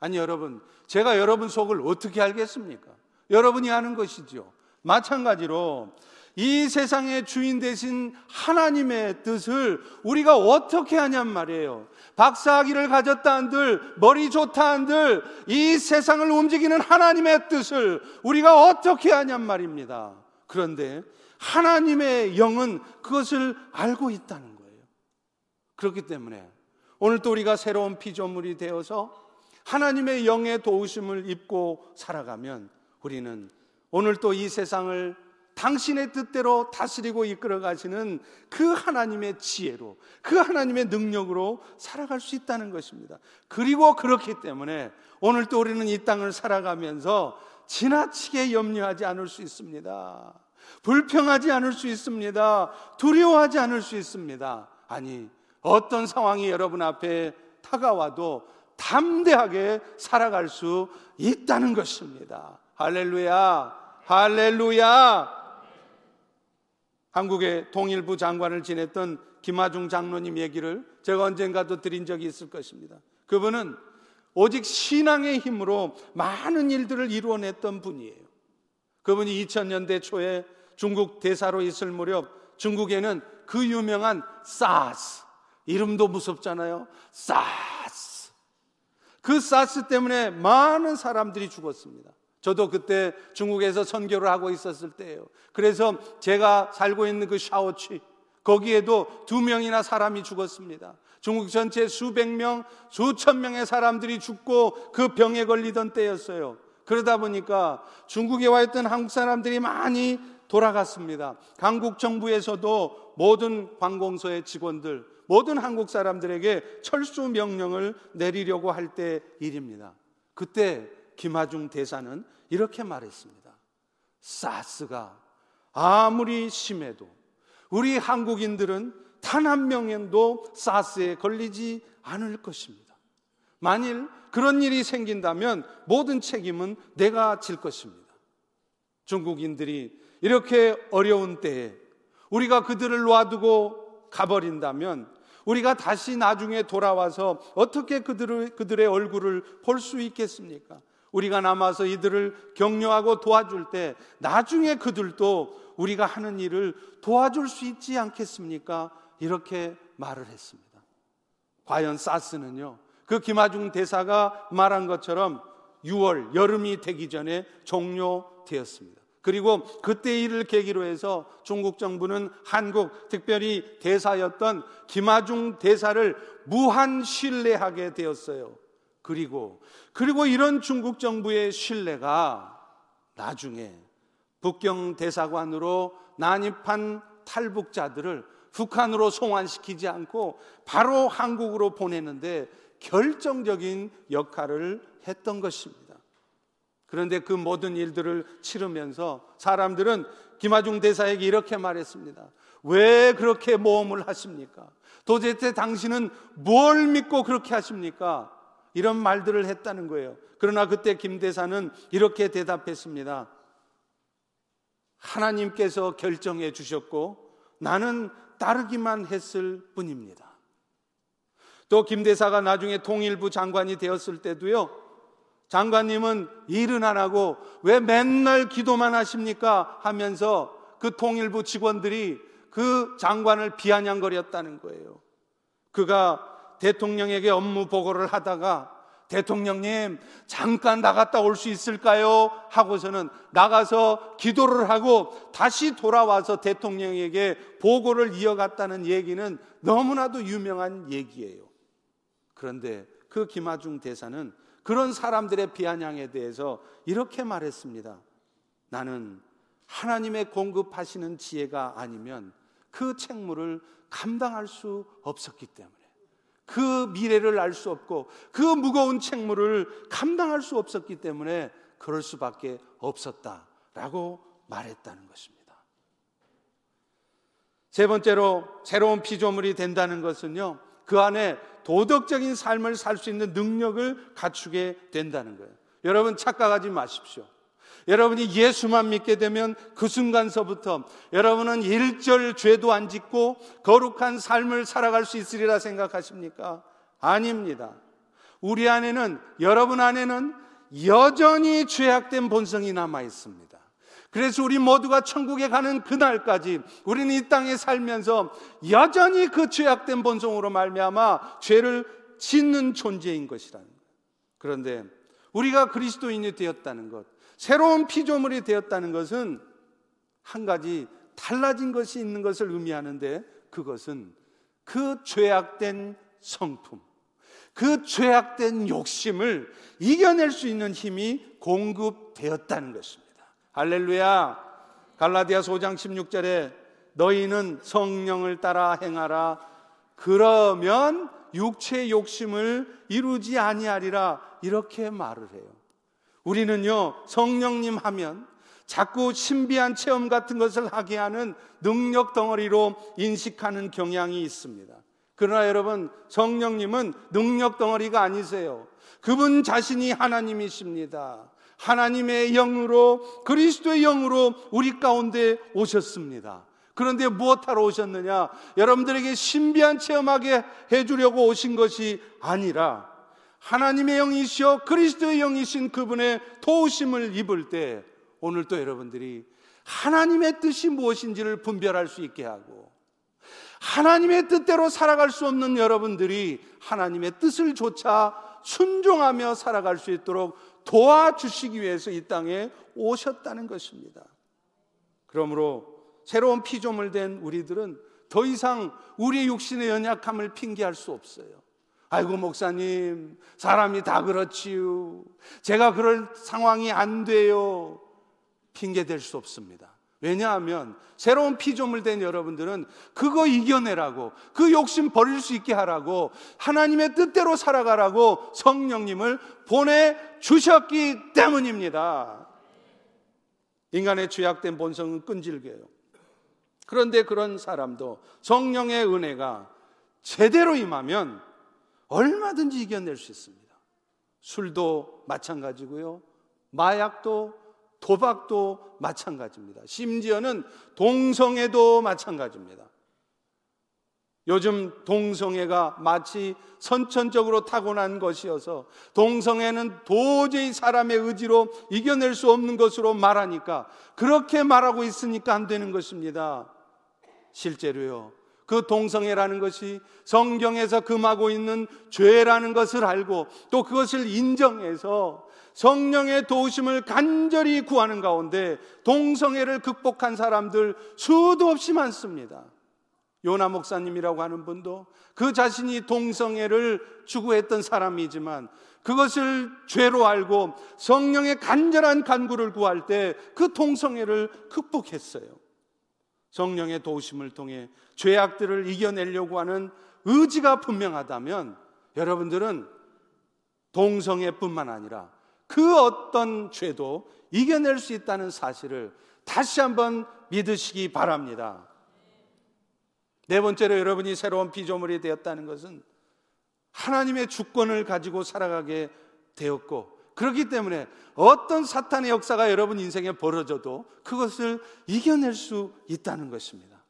아니 0.00 0.16
여러분, 0.16 0.62
제가 0.86 1.18
여러분 1.18 1.50
속을 1.50 1.82
어떻게 1.86 2.22
알겠습니까? 2.22 2.90
여러분이 3.30 3.70
아는 3.70 3.94
것이죠. 3.96 4.50
마찬가지로 4.80 5.92
이 6.36 6.68
세상의 6.70 7.26
주인 7.26 7.60
되신 7.60 8.14
하나님의 8.28 9.22
뜻을 9.22 9.82
우리가 10.04 10.38
어떻게 10.38 10.96
하냔 10.96 11.28
말이에요. 11.28 11.86
박사학위를 12.16 12.88
가졌다 12.88 13.30
한들, 13.30 13.94
머리 13.98 14.30
좋다 14.30 14.70
한들, 14.72 15.22
이 15.48 15.76
세상을 15.76 16.30
움직이는 16.30 16.80
하나님의 16.80 17.50
뜻을 17.50 18.00
우리가 18.22 18.64
어떻게 18.64 19.12
하냔 19.12 19.42
말입니다. 19.42 20.12
그런데 20.46 21.02
하나님의 21.44 22.38
영은 22.38 22.80
그것을 23.02 23.54
알고 23.72 24.10
있다는 24.10 24.56
거예요. 24.56 24.82
그렇기 25.76 26.06
때문에 26.06 26.50
오늘 26.98 27.18
또 27.18 27.32
우리가 27.32 27.56
새로운 27.56 27.98
피조물이 27.98 28.56
되어서 28.56 29.22
하나님의 29.64 30.26
영의 30.26 30.62
도우심을 30.62 31.28
입고 31.28 31.92
살아가면 31.96 32.70
우리는 33.02 33.50
오늘 33.90 34.16
또 34.16 34.32
이 34.32 34.48
세상을 34.48 35.16
당신의 35.54 36.12
뜻대로 36.12 36.70
다스리고 36.70 37.24
이끌어 37.26 37.60
가시는 37.60 38.18
그 38.50 38.72
하나님의 38.72 39.38
지혜로, 39.38 39.98
그 40.20 40.36
하나님의 40.36 40.86
능력으로 40.86 41.62
살아갈 41.78 42.20
수 42.20 42.34
있다는 42.34 42.70
것입니다. 42.70 43.18
그리고 43.46 43.94
그렇기 43.94 44.40
때문에 44.42 44.90
오늘 45.20 45.46
또 45.46 45.60
우리는 45.60 45.86
이 45.86 46.04
땅을 46.04 46.32
살아가면서 46.32 47.38
지나치게 47.68 48.52
염려하지 48.52 49.04
않을 49.04 49.28
수 49.28 49.42
있습니다. 49.42 50.43
불평하지 50.82 51.50
않을 51.52 51.72
수 51.72 51.86
있습니다. 51.86 52.70
두려워하지 52.98 53.58
않을 53.58 53.82
수 53.82 53.96
있습니다. 53.96 54.68
아니, 54.88 55.28
어떤 55.60 56.06
상황이 56.06 56.50
여러분 56.50 56.82
앞에 56.82 57.32
다가와도 57.62 58.46
담대하게 58.76 59.80
살아갈 59.96 60.48
수 60.48 60.88
있다는 61.16 61.74
것입니다. 61.74 62.58
할렐루야, 62.74 63.74
할렐루야. 64.04 65.44
한국의 67.12 67.70
통일부 67.70 68.16
장관을 68.16 68.62
지냈던 68.62 69.20
김하중 69.40 69.88
장로님 69.88 70.38
얘기를 70.38 70.84
제가 71.02 71.24
언젠가도 71.24 71.80
드린 71.80 72.04
적이 72.06 72.26
있을 72.26 72.50
것입니다. 72.50 72.96
그분은 73.26 73.76
오직 74.34 74.64
신앙의 74.64 75.38
힘으로 75.38 75.94
많은 76.14 76.70
일들을 76.70 77.10
이루어냈던 77.12 77.82
분이에요. 77.82 78.23
그분이 79.04 79.44
2000년대 79.44 80.02
초에 80.02 80.44
중국 80.74 81.20
대사로 81.20 81.62
있을 81.62 81.92
무렵 81.92 82.56
중국에는 82.56 83.20
그 83.46 83.64
유명한 83.64 84.22
사스 84.44 85.22
이름도 85.66 86.08
무섭잖아요. 86.08 86.88
사스 87.12 88.32
그 89.20 89.40
사스 89.40 89.86
때문에 89.86 90.30
많은 90.30 90.96
사람들이 90.96 91.48
죽었습니다. 91.48 92.10
저도 92.40 92.68
그때 92.68 93.14
중국에서 93.32 93.84
선교를 93.84 94.28
하고 94.28 94.50
있었을 94.50 94.90
때예요. 94.90 95.26
그래서 95.52 95.96
제가 96.20 96.72
살고 96.74 97.06
있는 97.06 97.28
그 97.28 97.38
샤오취 97.38 98.00
거기에도 98.42 99.24
두 99.26 99.40
명이나 99.40 99.82
사람이 99.82 100.22
죽었습니다. 100.22 100.96
중국 101.22 101.48
전체 101.48 101.88
수백 101.88 102.28
명, 102.28 102.64
수천 102.90 103.40
명의 103.40 103.64
사람들이 103.64 104.18
죽고 104.18 104.92
그 104.92 105.14
병에 105.14 105.46
걸리던 105.46 105.94
때였어요. 105.94 106.58
그러다 106.84 107.16
보니까 107.16 107.82
중국에 108.06 108.46
와 108.46 108.62
있던 108.62 108.86
한국 108.86 109.10
사람들이 109.10 109.60
많이 109.60 110.18
돌아갔습니다. 110.48 111.36
한국 111.58 111.98
정부에서도 111.98 113.14
모든 113.16 113.78
관공서의 113.78 114.44
직원들, 114.44 115.06
모든 115.26 115.58
한국 115.58 115.88
사람들에게 115.88 116.82
철수 116.82 117.28
명령을 117.28 117.94
내리려고 118.12 118.70
할 118.70 118.94
때 118.94 119.20
일입니다. 119.40 119.94
그때 120.34 120.88
김하중 121.16 121.70
대사는 121.70 122.24
이렇게 122.50 122.82
말했습니다. 122.82 123.50
사스가 124.20 125.18
아무리 125.72 126.50
심해도 126.50 127.08
우리 127.70 127.96
한국인들은 127.98 129.04
단 129.20 129.46
한 129.46 129.68
명도 129.68 130.44
사스에 130.54 131.14
걸리지 131.14 131.82
않을 132.02 132.42
것입니다. 132.42 132.94
만일 133.58 134.06
그런 134.34 134.62
일이 134.62 134.82
생긴다면 134.82 135.64
모든 135.86 136.20
책임은 136.20 136.74
내가 136.94 137.38
질 137.38 137.54
것입니다. 137.54 138.12
중국인들이 139.04 139.96
이렇게 140.22 140.76
어려운 140.90 141.40
때에 141.40 141.72
우리가 142.30 142.64
그들을 142.64 143.00
놔두고 143.04 144.08
가버린다면 144.10 145.08
우리가 145.44 145.74
다시 145.74 146.16
나중에 146.16 146.64
돌아와서 146.64 147.40
어떻게 147.54 148.00
그들을, 148.00 148.56
그들의 148.56 148.84
얼굴을 148.88 149.60
볼 149.62 149.78
수 149.78 150.00
있겠습니까? 150.00 150.80
우리가 151.12 151.40
남아서 151.40 151.86
이들을 151.86 152.54
격려하고 152.56 153.20
도와줄 153.20 153.66
때 153.70 153.94
나중에 154.18 154.74
그들도 154.74 155.74
우리가 155.76 156.06
하는 156.06 156.40
일을 156.40 156.74
도와줄 157.02 157.46
수 157.48 157.66
있지 157.66 157.96
않겠습니까? 157.96 158.90
이렇게 159.20 159.76
말을 159.94 160.26
했습니다. 160.26 160.82
과연 161.66 161.98
사스는요, 161.98 162.78
그 163.06 163.20
김하중 163.20 163.72
대사가 163.72 164.48
말한 164.50 164.86
것처럼 164.86 165.42
6월, 165.84 166.34
여름이 166.34 166.80
되기 166.80 167.08
전에 167.08 167.46
종료되었습니다. 167.64 169.02
그리고 169.20 169.64
그때 169.80 170.20
일을 170.20 170.44
계기로 170.44 170.84
해서 170.84 171.26
중국 171.44 171.78
정부는 171.78 172.28
한국 172.44 173.08
특별히 173.08 173.78
대사였던 173.80 174.62
김하중 174.86 175.58
대사를 175.58 176.14
무한 176.44 177.02
신뢰하게 177.02 177.94
되었어요. 177.94 178.54
그리고 179.00 179.62
그리고 179.94 180.26
이런 180.26 180.60
중국 180.60 180.98
정부의 180.98 181.52
신뢰가 181.52 182.60
나중에 183.14 183.74
북경 184.42 184.96
대사관으로 184.96 185.94
난입한 186.18 187.00
탈북자들을 187.24 188.24
북한으로 188.52 189.10
송환시키지 189.10 189.88
않고 189.88 190.38
바로 190.64 191.08
한국으로 191.08 191.74
보내는데 191.74 192.48
결정적인 192.84 193.90
역할을 194.10 194.82
했던 195.08 195.40
것입니다. 195.40 195.96
그런데 196.86 197.18
그 197.18 197.32
모든 197.32 197.76
일들을 197.76 198.24
치르면서 198.42 199.26
사람들은 199.38 200.04
김하중 200.38 200.80
대사에게 200.80 201.24
이렇게 201.24 201.56
말했습니다. 201.56 202.30
왜 202.64 203.14
그렇게 203.14 203.56
모험을 203.56 204.06
하십니까? 204.06 204.68
도대체 205.04 205.52
당신은 205.52 206.10
뭘 206.34 206.86
믿고 206.86 207.22
그렇게 207.22 207.54
하십니까? 207.54 208.30
이런 208.74 208.96
말들을 208.96 209.46
했다는 209.46 209.88
거예요. 209.88 210.16
그러나 210.38 210.68
그때 210.68 210.96
김 210.96 211.18
대사는 211.18 211.70
이렇게 211.90 212.28
대답했습니다. 212.28 213.28
하나님께서 214.98 215.96
결정해 215.96 216.52
주셨고 216.52 217.38
나는 217.58 218.10
따르기만 218.38 219.06
했을 219.06 219.66
뿐입니다. 219.74 220.33
또 221.68 221.84
김 221.84 222.02
대사가 222.02 222.40
나중에 222.40 222.78
통일부 222.78 223.30
장관이 223.30 223.76
되었을 223.76 224.18
때도요. 224.18 224.70
장관님은 225.48 226.28
일은 226.48 226.84
안 226.84 226.96
하고 226.96 227.36
왜 227.62 227.80
맨날 227.80 228.48
기도만 228.48 228.94
하십니까? 228.94 229.78
하면서 229.80 230.56
그 230.78 230.96
통일부 230.96 231.42
직원들이 231.42 232.18
그 232.50 232.96
장관을 232.98 233.56
비아냥거렸다는 233.56 234.60
거예요. 234.60 235.00
그가 235.72 236.56
대통령에게 236.60 237.30
업무 237.30 237.66
보고를 237.66 238.06
하다가 238.06 238.70
대통령님 239.08 239.98
잠깐 240.26 240.80
나갔다 240.80 241.20
올 241.20 241.36
수 241.36 241.48
있을까요? 241.48 242.30
하고서는 242.50 243.10
나가서 243.32 244.16
기도를 244.18 244.70
하고 244.70 245.12
다시 245.32 245.76
돌아와서 245.76 246.40
대통령에게 246.40 247.36
보고를 247.60 248.14
이어갔다는 248.14 248.86
얘기는 248.86 249.38
너무나도 249.60 250.24
유명한 250.24 250.90
얘기예요. 250.90 251.42
그런데 252.44 252.86
그 253.08 253.26
김하중 253.26 253.80
대사는 253.80 254.30
그런 254.62 254.92
사람들의 254.92 255.54
비아냥에 255.54 256.10
대해서 256.10 256.62
이렇게 256.84 257.24
말했습니다. 257.24 257.98
나는 258.68 259.22
하나님의 259.64 260.30
공급하시는 260.30 261.16
지혜가 261.16 261.72
아니면 261.76 262.34
그 262.70 262.98
책무를 262.98 263.62
감당할 263.88 264.46
수 264.46 264.84
없었기 265.04 265.46
때문에 265.46 265.74
그 266.44 266.90
미래를 266.92 267.38
알 267.38 267.54
수 267.54 267.70
없고 267.70 268.10
그 268.30 268.42
무거운 268.42 269.00
책무를 269.00 269.88
감당할 269.88 270.42
수 270.42 270.58
없었기 270.58 270.96
때문에 270.96 271.50
그럴 271.78 272.02
수밖에 272.02 272.58
없었다라고 272.76 274.22
말했다는 274.48 275.08
것입니다. 275.08 275.64
세 277.70 277.86
번째로 277.86 278.46
새로운 278.66 279.00
피조물이 279.00 279.54
된다는 279.54 280.02
것은요. 280.02 280.58
그 280.84 281.00
안에 281.00 281.38
도덕적인 281.64 282.34
삶을 282.34 282.76
살 282.76 282.96
수 282.96 283.10
있는 283.10 283.32
능력을 283.32 284.12
갖추게 284.14 284.78
된다는 284.90 285.36
거예요. 285.36 285.52
여러분 285.84 286.16
착각하지 286.16 286.70
마십시오. 286.70 287.24
여러분이 287.86 288.34
예수만 288.34 288.88
믿게 288.88 289.16
되면 289.16 289.54
그 289.74 289.88
순간서부터 289.88 290.84
여러분은 291.12 291.62
일절 291.62 292.34
죄도 292.34 292.72
안 292.72 292.88
짓고 292.88 293.36
거룩한 293.62 294.18
삶을 294.18 294.64
살아갈 294.64 295.04
수 295.04 295.18
있으리라 295.18 295.58
생각하십니까? 295.58 296.62
아닙니다. 297.00 297.72
우리 298.40 298.68
안에는, 298.68 299.18
여러분 299.40 299.80
안에는 299.80 300.34
여전히 300.86 301.66
죄악된 301.66 302.28
본성이 302.28 302.72
남아 302.72 303.02
있습니다. 303.02 303.53
그래서 304.14 304.44
우리 304.44 304.60
모두가 304.60 305.00
천국에 305.00 305.48
가는 305.48 305.80
그날까지 305.80 306.60
우리는 306.84 307.12
이 307.12 307.28
땅에 307.28 307.56
살면서 307.56 308.32
여전히 308.70 309.26
그 309.26 309.50
죄악된 309.50 310.04
본성으로 310.04 310.50
말미암아 310.50 311.40
죄를 311.40 311.84
짓는 312.18 312.74
존재인 312.74 313.26
것이라는 313.26 313.66
것. 313.66 313.74
그런데 314.38 314.84
우리가 315.32 315.68
그리스도인이 315.72 316.30
되었다는 316.36 316.90
것, 316.90 317.06
새로운 317.36 317.88
피조물이 317.88 318.42
되었다는 318.42 318.92
것은 318.92 319.40
한 320.22 320.46
가지 320.46 320.86
달라진 321.16 321.72
것이 321.72 321.98
있는 321.98 322.22
것을 322.22 322.52
의미하는데 322.52 323.24
그것은 323.50 324.14
그 324.62 325.02
죄악된 325.02 325.96
성품, 326.20 326.80
그 327.52 327.82
죄악된 327.82 328.68
욕심을 328.68 329.52
이겨낼 329.80 330.30
수 330.30 330.46
있는 330.46 330.72
힘이 330.72 331.36
공급되었다는 331.40 332.74
것입니다. 332.74 333.03
할렐루야. 333.54 334.36
갈라디아서 334.96 335.52
5장 335.52 335.76
16절에 335.76 336.52
너희는 336.94 337.60
성령을 337.62 338.40
따라 338.40 338.76
행하라. 338.82 339.38
그러면 339.94 341.08
육체 341.34 341.88
욕심을 341.88 342.82
이루지 342.88 343.38
아니하리라. 343.38 344.20
이렇게 344.42 344.90
말을 344.90 345.28
해요. 345.32 345.44
우리는요, 346.24 347.04
성령님 347.06 347.76
하면 347.76 348.26
자꾸 348.66 349.12
신비한 349.12 349.76
체험 349.76 350.08
같은 350.08 350.38
것을 350.38 350.66
하게 350.72 350.96
하는 350.96 351.34
능력 351.60 352.12
덩어리로 352.12 352.74
인식하는 352.96 353.70
경향이 353.70 354.20
있습니다. 354.22 354.74
그러나 355.14 355.46
여러분, 355.46 355.90
성령님은 356.08 356.92
능력 357.12 357.58
덩어리가 357.58 358.02
아니세요. 358.02 358.66
그분 359.00 359.44
자신이 359.44 359.92
하나님이십니다. 359.92 361.30
하나님의 361.58 362.32
영으로 362.32 363.22
그리스도의 363.24 363.82
영으로 363.82 364.34
우리 364.50 364.78
가운데 364.78 365.38
오셨습니다. 365.54 366.44
그런데 366.74 367.08
무엇하러 367.08 367.62
오셨느냐? 367.62 368.30
여러분들에게 368.56 369.14
신비한 369.14 369.78
체험하게 369.78 370.44
해주려고 370.72 371.26
오신 371.26 371.54
것이 371.56 372.02
아니라 372.20 372.92
하나님의 373.38 373.98
영이시여 373.98 374.62
그리스도의 374.64 375.18
영이신 375.18 375.70
그분의 375.70 376.20
도우심을 376.40 377.16
입을 377.16 377.48
때 377.48 377.84
오늘 378.20 378.44
또 378.44 378.58
여러분들이 378.58 379.24
하나님의 379.64 380.40
뜻이 380.40 380.68
무엇인지를 380.68 381.42
분별할 381.42 381.86
수 381.86 382.02
있게 382.02 382.24
하고 382.24 382.72
하나님의 383.60 384.28
뜻대로 384.28 384.68
살아갈 384.68 385.10
수 385.10 385.26
없는 385.26 385.56
여러분들이 385.56 386.40
하나님의 386.60 387.12
뜻을 387.18 387.54
조차 387.54 388.14
순종하며 388.42 389.34
살아갈 389.34 389.78
수 389.78 389.90
있도록 389.90 390.36
도와주시기 390.64 391.60
위해서 391.60 391.90
이 391.90 392.06
땅에 392.06 392.50
오셨다는 392.74 393.46
것입니다. 393.46 394.04
그러므로 395.06 395.74
새로운 396.04 396.42
피조물 396.42 396.90
된 396.90 397.18
우리들은 397.18 397.78
더 398.08 398.24
이상 398.24 398.72
우리의 398.96 399.26
육신의 399.28 399.68
연약함을 399.68 400.34
핑계할 400.34 400.74
수 400.74 400.92
없어요. 400.92 401.42
아이고, 401.88 402.16
목사님, 402.16 403.18
사람이 403.36 403.82
다 403.82 404.02
그렇지요. 404.02 405.04
제가 405.42 405.74
그럴 405.74 406.08
상황이 406.14 406.72
안 406.72 407.04
돼요. 407.04 407.80
핑계 408.52 408.84
댈 408.84 409.00
수 409.00 409.16
없습니다. 409.16 409.73
왜냐하면 410.04 410.76
새로운 410.98 411.38
피조물 411.38 411.82
된 411.82 412.02
여러분들은 412.02 412.66
그거 412.92 413.26
이겨내라고 413.26 414.12
그 414.34 414.52
욕심 414.52 414.90
버릴 414.90 415.22
수 415.22 415.32
있게 415.32 415.54
하라고 415.54 416.10
하나님의 416.36 416.94
뜻대로 416.94 417.36
살아가라고 417.36 418.32
성령님을 418.34 419.18
보내 419.48 419.96
주셨기 420.20 421.14
때문입니다. 421.14 422.28
인간의 423.72 424.10
죄악된 424.10 424.58
본성은 424.58 425.06
끈질겨요. 425.06 425.64
그런데 426.66 427.04
그런 427.04 427.38
사람도 427.38 427.98
성령의 428.20 428.86
은혜가 428.86 429.50
제대로 430.02 430.54
임하면 430.54 431.22
얼마든지 431.88 432.60
이겨낼 432.60 432.98
수 432.98 433.10
있습니다. 433.10 433.54
술도 434.20 435.04
마찬가지고요. 435.06 436.02
마약도 436.50 437.43
도박도 437.84 438.76
마찬가지입니다. 438.78 439.60
심지어는 439.66 440.42
동성애도 440.74 441.82
마찬가지입니다. 441.82 442.64
요즘 444.26 444.72
동성애가 444.86 445.76
마치 445.80 446.34
선천적으로 446.58 447.44
타고난 447.44 447.98
것이어서 447.98 448.64
동성애는 448.94 449.84
도저히 449.84 450.54
사람의 450.54 450.96
의지로 450.96 451.52
이겨낼 451.70 452.14
수 452.14 452.32
없는 452.32 452.56
것으로 452.56 452.94
말하니까 452.94 453.68
그렇게 453.96 454.42
말하고 454.42 454.82
있으니까 454.82 455.34
안 455.34 455.46
되는 455.46 455.70
것입니다. 455.70 456.50
실제로요. 457.32 458.12
그 458.46 458.66
동성애라는 458.66 459.40
것이 459.40 459.78
성경에서 460.06 460.80
금하고 460.80 461.28
있는 461.28 461.66
죄라는 461.90 462.54
것을 462.54 462.86
알고 462.86 463.26
또 463.50 463.62
그것을 463.62 464.06
인정해서 464.06 465.23
성령의 465.54 466.26
도우심을 466.26 466.82
간절히 466.82 467.62
구하는 467.62 468.00
가운데 468.00 468.58
동성애를 468.82 469.60
극복한 469.60 470.16
사람들 470.16 470.74
수도 470.96 471.48
없이 471.48 471.72
많습니다. 471.72 472.44
요나 473.24 473.48
목사님이라고 473.48 474.20
하는 474.20 474.44
분도 474.44 474.86
그 475.14 475.32
자신이 475.32 475.86
동성애를 475.86 477.04
추구했던 477.06 477.62
사람이지만 477.62 478.48
그것을 478.82 479.50
죄로 479.66 480.06
알고 480.06 480.54
성령의 480.76 481.40
간절한 481.40 482.04
간구를 482.04 482.52
구할 482.52 482.84
때 482.84 483.14
그 483.34 483.52
동성애를 483.52 484.48
극복했어요. 484.50 485.24
성령의 486.30 486.82
도우심을 486.82 487.30
통해 487.30 487.70
죄악들을 487.94 488.66
이겨내려고 488.66 489.38
하는 489.38 489.70
의지가 490.04 490.60
분명하다면 490.60 491.56
여러분들은 491.96 492.68
동성애뿐만 493.72 494.68
아니라 494.68 495.13
그 495.54 495.78
어떤 495.78 496.50
죄도 496.50 497.08
이겨낼 497.30 497.78
수 497.78 497.92
있다는 497.92 498.32
사실을 498.32 498.92
다시 499.24 499.60
한번 499.60 500.04
믿으시기 500.30 500.92
바랍니다. 500.92 501.68
네 503.28 503.40
번째로 503.40 503.78
여러분이 503.78 504.16
새로운 504.16 504.50
피조물이 504.50 505.00
되었다는 505.00 505.46
것은 505.46 505.84
하나님의 506.72 507.28
주권을 507.28 507.84
가지고 507.84 508.24
살아가게 508.24 508.90
되었고 509.36 509.96
그렇기 510.16 510.48
때문에 510.48 510.88
어떤 511.14 511.64
사탄의 511.64 512.10
역사가 512.10 512.50
여러분 512.50 512.80
인생에 512.80 513.12
벌어져도 513.12 513.84
그것을 514.02 514.60
이겨낼 514.88 515.34
수 515.34 515.72
있다는 515.86 516.30
것입니다. 516.30 516.82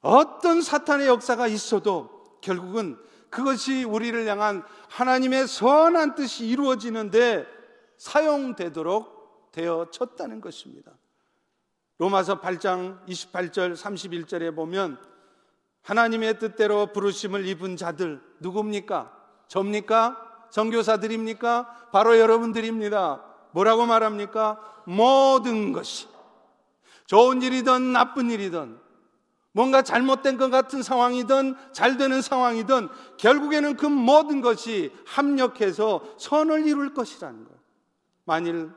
어떤 0.00 0.62
사탄의 0.62 1.06
역사가 1.06 1.46
있어도 1.46 2.38
결국은 2.40 2.98
그것이 3.30 3.84
우리를 3.84 4.26
향한 4.26 4.64
하나님의 4.88 5.46
선한 5.46 6.16
뜻이 6.16 6.48
이루어지는데 6.48 7.59
사용되도록 8.00 9.52
되어졌다는 9.52 10.40
것입니다. 10.40 10.90
로마서 11.98 12.40
8장 12.40 13.06
28절 13.06 13.76
31절에 13.76 14.56
보면 14.56 14.98
하나님의 15.82 16.38
뜻대로 16.38 16.86
부르심을 16.92 17.46
입은 17.46 17.76
자들 17.76 18.22
누굽니까? 18.40 19.14
접니까? 19.48 20.46
선교사들입니까? 20.50 21.90
바로 21.92 22.18
여러분들입니다. 22.18 23.22
뭐라고 23.52 23.84
말합니까? 23.84 24.82
모든 24.86 25.72
것이 25.72 26.08
좋은 27.04 27.42
일이든 27.42 27.92
나쁜 27.92 28.30
일이든 28.30 28.80
뭔가 29.52 29.82
잘못된 29.82 30.38
것 30.38 30.48
같은 30.48 30.82
상황이든 30.82 31.54
잘 31.72 31.98
되는 31.98 32.22
상황이든 32.22 32.88
결국에는 33.18 33.76
그 33.76 33.84
모든 33.84 34.40
것이 34.40 34.90
합력해서 35.04 36.14
선을 36.18 36.66
이룰 36.66 36.94
것이라는 36.94 37.44
거예요. 37.44 37.59
만일 38.24 38.70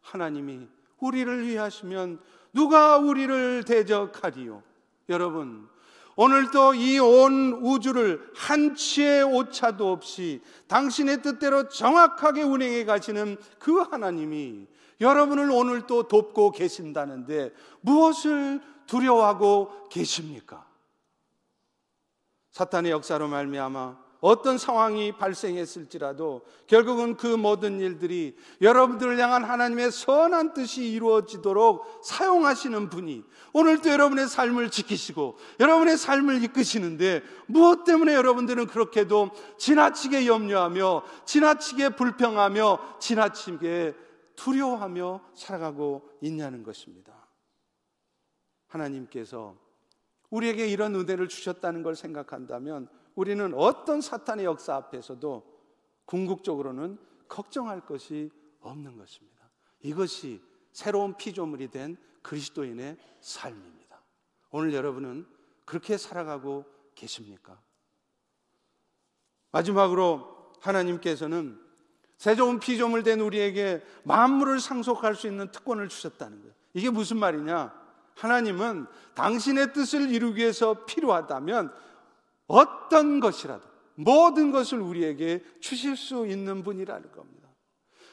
하나님이 0.00 0.68
우리를 1.00 1.46
위하시면 1.46 2.20
누가 2.52 2.98
우리를 2.98 3.64
대적하리요? 3.64 4.62
여러분, 5.08 5.68
오늘도 6.16 6.74
이 6.74 6.98
온 7.00 7.54
우주를 7.54 8.30
한 8.36 8.74
치의 8.76 9.24
오차도 9.24 9.90
없이 9.90 10.40
당신의 10.68 11.22
뜻대로 11.22 11.68
정확하게 11.68 12.42
운행해 12.42 12.84
가시는 12.84 13.36
그 13.58 13.78
하나님이 13.80 14.66
여러분을 15.00 15.50
오늘 15.50 15.86
또 15.88 16.06
돕고 16.06 16.52
계신다는데 16.52 17.52
무엇을 17.80 18.62
두려워하고 18.86 19.88
계십니까? 19.90 20.64
사탄의 22.52 22.92
역사로 22.92 23.26
말미암아 23.26 24.03
어떤 24.24 24.56
상황이 24.56 25.12
발생했을지라도 25.12 26.46
결국은 26.66 27.14
그 27.14 27.26
모든 27.26 27.78
일들이 27.78 28.34
여러분들을 28.62 29.18
향한 29.18 29.44
하나님의 29.44 29.92
선한 29.92 30.54
뜻이 30.54 30.90
이루어지도록 30.92 32.00
사용하시는 32.02 32.88
분이 32.88 33.22
오늘도 33.52 33.90
여러분의 33.90 34.26
삶을 34.26 34.70
지키시고 34.70 35.36
여러분의 35.60 35.98
삶을 35.98 36.42
이끄시는데 36.42 37.20
무엇 37.48 37.84
때문에 37.84 38.14
여러분들은 38.14 38.66
그렇게도 38.68 39.28
지나치게 39.58 40.26
염려하며 40.26 41.04
지나치게 41.26 41.90
불평하며 41.90 42.96
지나치게 43.00 43.94
두려워하며 44.36 45.20
살아가고 45.34 46.08
있냐는 46.22 46.62
것입니다. 46.62 47.12
하나님께서 48.68 49.54
우리에게 50.30 50.66
이런 50.66 50.94
은혜를 50.94 51.28
주셨다는 51.28 51.82
걸 51.82 51.94
생각한다면 51.94 52.88
우리는 53.14 53.54
어떤 53.54 54.00
사탄의 54.00 54.44
역사 54.44 54.74
앞에서도 54.74 55.44
궁극적으로는 56.04 56.98
걱정할 57.28 57.80
것이 57.80 58.30
없는 58.60 58.96
것입니다. 58.96 59.50
이것이 59.80 60.42
새로운 60.72 61.16
피조물이 61.16 61.68
된 61.68 61.96
그리스도인의 62.22 62.96
삶입니다. 63.20 64.00
오늘 64.50 64.72
여러분은 64.74 65.26
그렇게 65.64 65.96
살아가고 65.96 66.64
계십니까? 66.94 67.60
마지막으로 69.52 70.52
하나님께서는 70.60 71.60
새 72.16 72.34
좋은 72.34 72.58
피조물 72.58 73.02
된 73.02 73.20
우리에게 73.20 73.84
만물을 74.04 74.60
상속할 74.60 75.14
수 75.14 75.26
있는 75.26 75.50
특권을 75.50 75.88
주셨다는 75.88 76.40
거예요. 76.40 76.54
이게 76.72 76.90
무슨 76.90 77.18
말이냐? 77.18 77.72
하나님은 78.14 78.86
당신의 79.14 79.72
뜻을 79.72 80.10
이루기 80.10 80.40
위해서 80.40 80.84
필요하다면 80.86 81.74
어떤 82.46 83.20
것이라도 83.20 83.62
모든 83.96 84.50
것을 84.50 84.80
우리에게 84.80 85.42
주실 85.60 85.96
수 85.96 86.26
있는 86.26 86.62
분이라는 86.62 87.12
겁니다. 87.12 87.48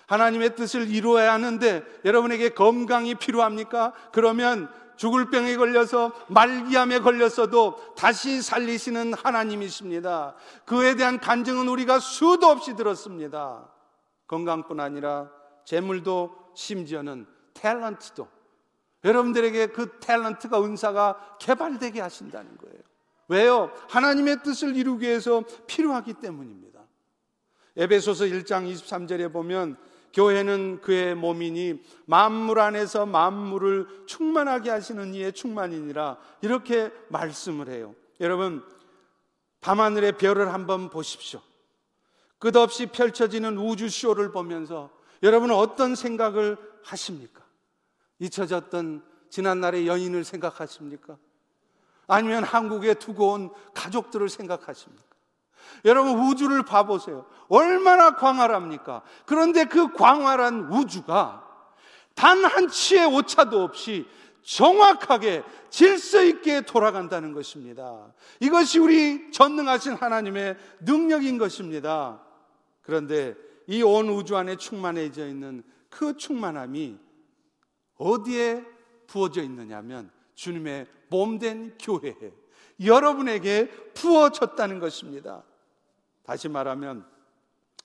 하나님의 0.07 0.55
뜻을 0.55 0.89
이루어야 0.89 1.33
하는데 1.33 1.83
여러분에게 2.03 2.49
건강이 2.49 3.15
필요합니까? 3.15 3.93
그러면 4.11 4.69
죽을 4.97 5.29
병에 5.29 5.55
걸려서 5.55 6.11
말기암에 6.27 6.99
걸렸어도 6.99 7.95
다시 7.95 8.41
살리시는 8.41 9.13
하나님이십니다. 9.13 10.35
그에 10.65 10.95
대한 10.95 11.19
간증은 11.19 11.67
우리가 11.67 11.99
수도 11.99 12.47
없이 12.47 12.75
들었습니다. 12.75 13.71
건강뿐 14.27 14.79
아니라 14.79 15.31
재물도 15.65 16.35
심지어는 16.55 17.25
탤런트도 17.53 18.27
여러분들에게 19.03 19.67
그 19.67 19.97
탤런트가 19.99 20.63
은사가 20.63 21.37
개발되게 21.39 22.01
하신다는 22.01 22.57
거예요. 22.57 22.90
왜요? 23.31 23.71
하나님의 23.87 24.43
뜻을 24.43 24.75
이루기 24.75 25.07
위해서 25.07 25.45
필요하기 25.65 26.15
때문입니다. 26.15 26.81
에베소서 27.77 28.25
1장 28.25 28.69
23절에 28.69 29.31
보면 29.31 29.77
교회는 30.13 30.81
그의 30.81 31.15
몸이니 31.15 31.81
만물 32.05 32.59
안에서 32.59 33.05
만물을 33.05 34.03
충만하게 34.05 34.71
하시는 34.71 35.13
이의 35.13 35.31
충만이니라 35.31 36.17
이렇게 36.41 36.91
말씀을 37.07 37.69
해요. 37.69 37.95
여러분 38.19 38.61
밤하늘의 39.61 40.17
별을 40.17 40.53
한번 40.53 40.89
보십시오. 40.89 41.39
끝없이 42.37 42.87
펼쳐지는 42.87 43.57
우주 43.57 43.87
쇼를 43.87 44.33
보면서 44.33 44.89
여러분은 45.23 45.55
어떤 45.55 45.95
생각을 45.95 46.57
하십니까? 46.83 47.45
잊혀졌던 48.19 49.05
지난날의 49.29 49.87
연인을 49.87 50.25
생각하십니까? 50.25 51.17
아니면 52.11 52.43
한국에 52.43 52.93
두고 52.95 53.31
온 53.31 53.51
가족들을 53.73 54.27
생각하십니까? 54.27 55.03
여러분 55.85 56.19
우주를 56.27 56.63
봐보세요. 56.63 57.25
얼마나 57.47 58.15
광활합니까? 58.15 59.01
그런데 59.25 59.65
그 59.65 59.93
광활한 59.93 60.71
우주가 60.71 61.47
단 62.13 62.43
한 62.43 62.67
치의 62.67 63.05
오차도 63.05 63.63
없이 63.63 64.05
정확하게 64.43 65.43
질서 65.69 66.23
있게 66.23 66.61
돌아간다는 66.61 67.31
것입니다. 67.31 68.11
이것이 68.41 68.79
우리 68.79 69.31
전능하신 69.31 69.93
하나님의 69.93 70.57
능력인 70.81 71.37
것입니다. 71.37 72.21
그런데 72.81 73.35
이 73.67 73.81
온 73.83 74.09
우주 74.09 74.35
안에 74.35 74.57
충만해져 74.57 75.27
있는 75.27 75.63
그 75.89 76.17
충만함이 76.17 76.97
어디에 77.97 78.65
부어져 79.07 79.43
있느냐면 79.43 80.11
주님의 80.35 80.87
몸된 81.11 81.75
교회, 81.79 82.15
여러분에게 82.83 83.69
부어졌다는 83.93 84.79
것입니다. 84.79 85.43
다시 86.23 86.47
말하면 86.49 87.05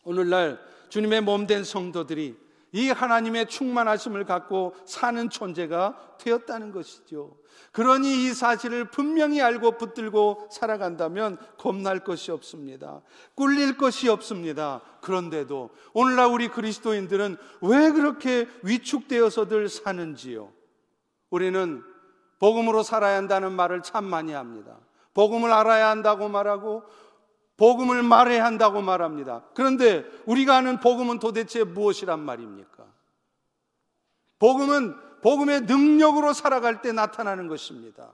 오늘날 0.04 0.58
주님의 0.88 1.20
몸된 1.20 1.64
성도들이 1.64 2.36
이 2.72 2.90
하나님의 2.90 3.48
충만하심을 3.48 4.24
갖고 4.24 4.74
사는 4.84 5.28
존재가 5.28 6.16
되었다는 6.18 6.72
것이죠. 6.72 7.36
그러니 7.72 8.26
이 8.26 8.34
사실을 8.34 8.90
분명히 8.90 9.40
알고 9.40 9.78
붙들고 9.78 10.48
살아간다면 10.50 11.38
겁날 11.58 12.04
것이 12.04 12.30
없습니다. 12.30 13.02
꿀릴 13.34 13.76
것이 13.76 14.08
없습니다. 14.08 14.82
그런데도 15.00 15.70
오늘날 15.94 16.26
우리 16.26 16.48
그리스도인들은 16.48 17.36
왜 17.62 17.90
그렇게 17.92 18.48
위축되어서들 18.62 19.68
사는지요? 19.68 20.52
우리는 21.30 21.82
복음으로 22.38 22.82
살아야 22.82 23.16
한다는 23.16 23.52
말을 23.52 23.82
참 23.82 24.04
많이 24.04 24.32
합니다. 24.32 24.76
복음을 25.14 25.52
알아야 25.52 25.88
한다고 25.88 26.28
말하고 26.28 26.84
복음을 27.56 28.02
말해야 28.02 28.44
한다고 28.44 28.82
말합니다. 28.82 29.44
그런데 29.54 30.04
우리가 30.26 30.56
아는 30.56 30.80
복음은 30.80 31.18
도대체 31.18 31.64
무엇이란 31.64 32.20
말입니까? 32.20 32.84
복음은 34.38 34.94
복음의 35.22 35.62
능력으로 35.62 36.34
살아갈 36.34 36.82
때 36.82 36.92
나타나는 36.92 37.48
것입니다. 37.48 38.12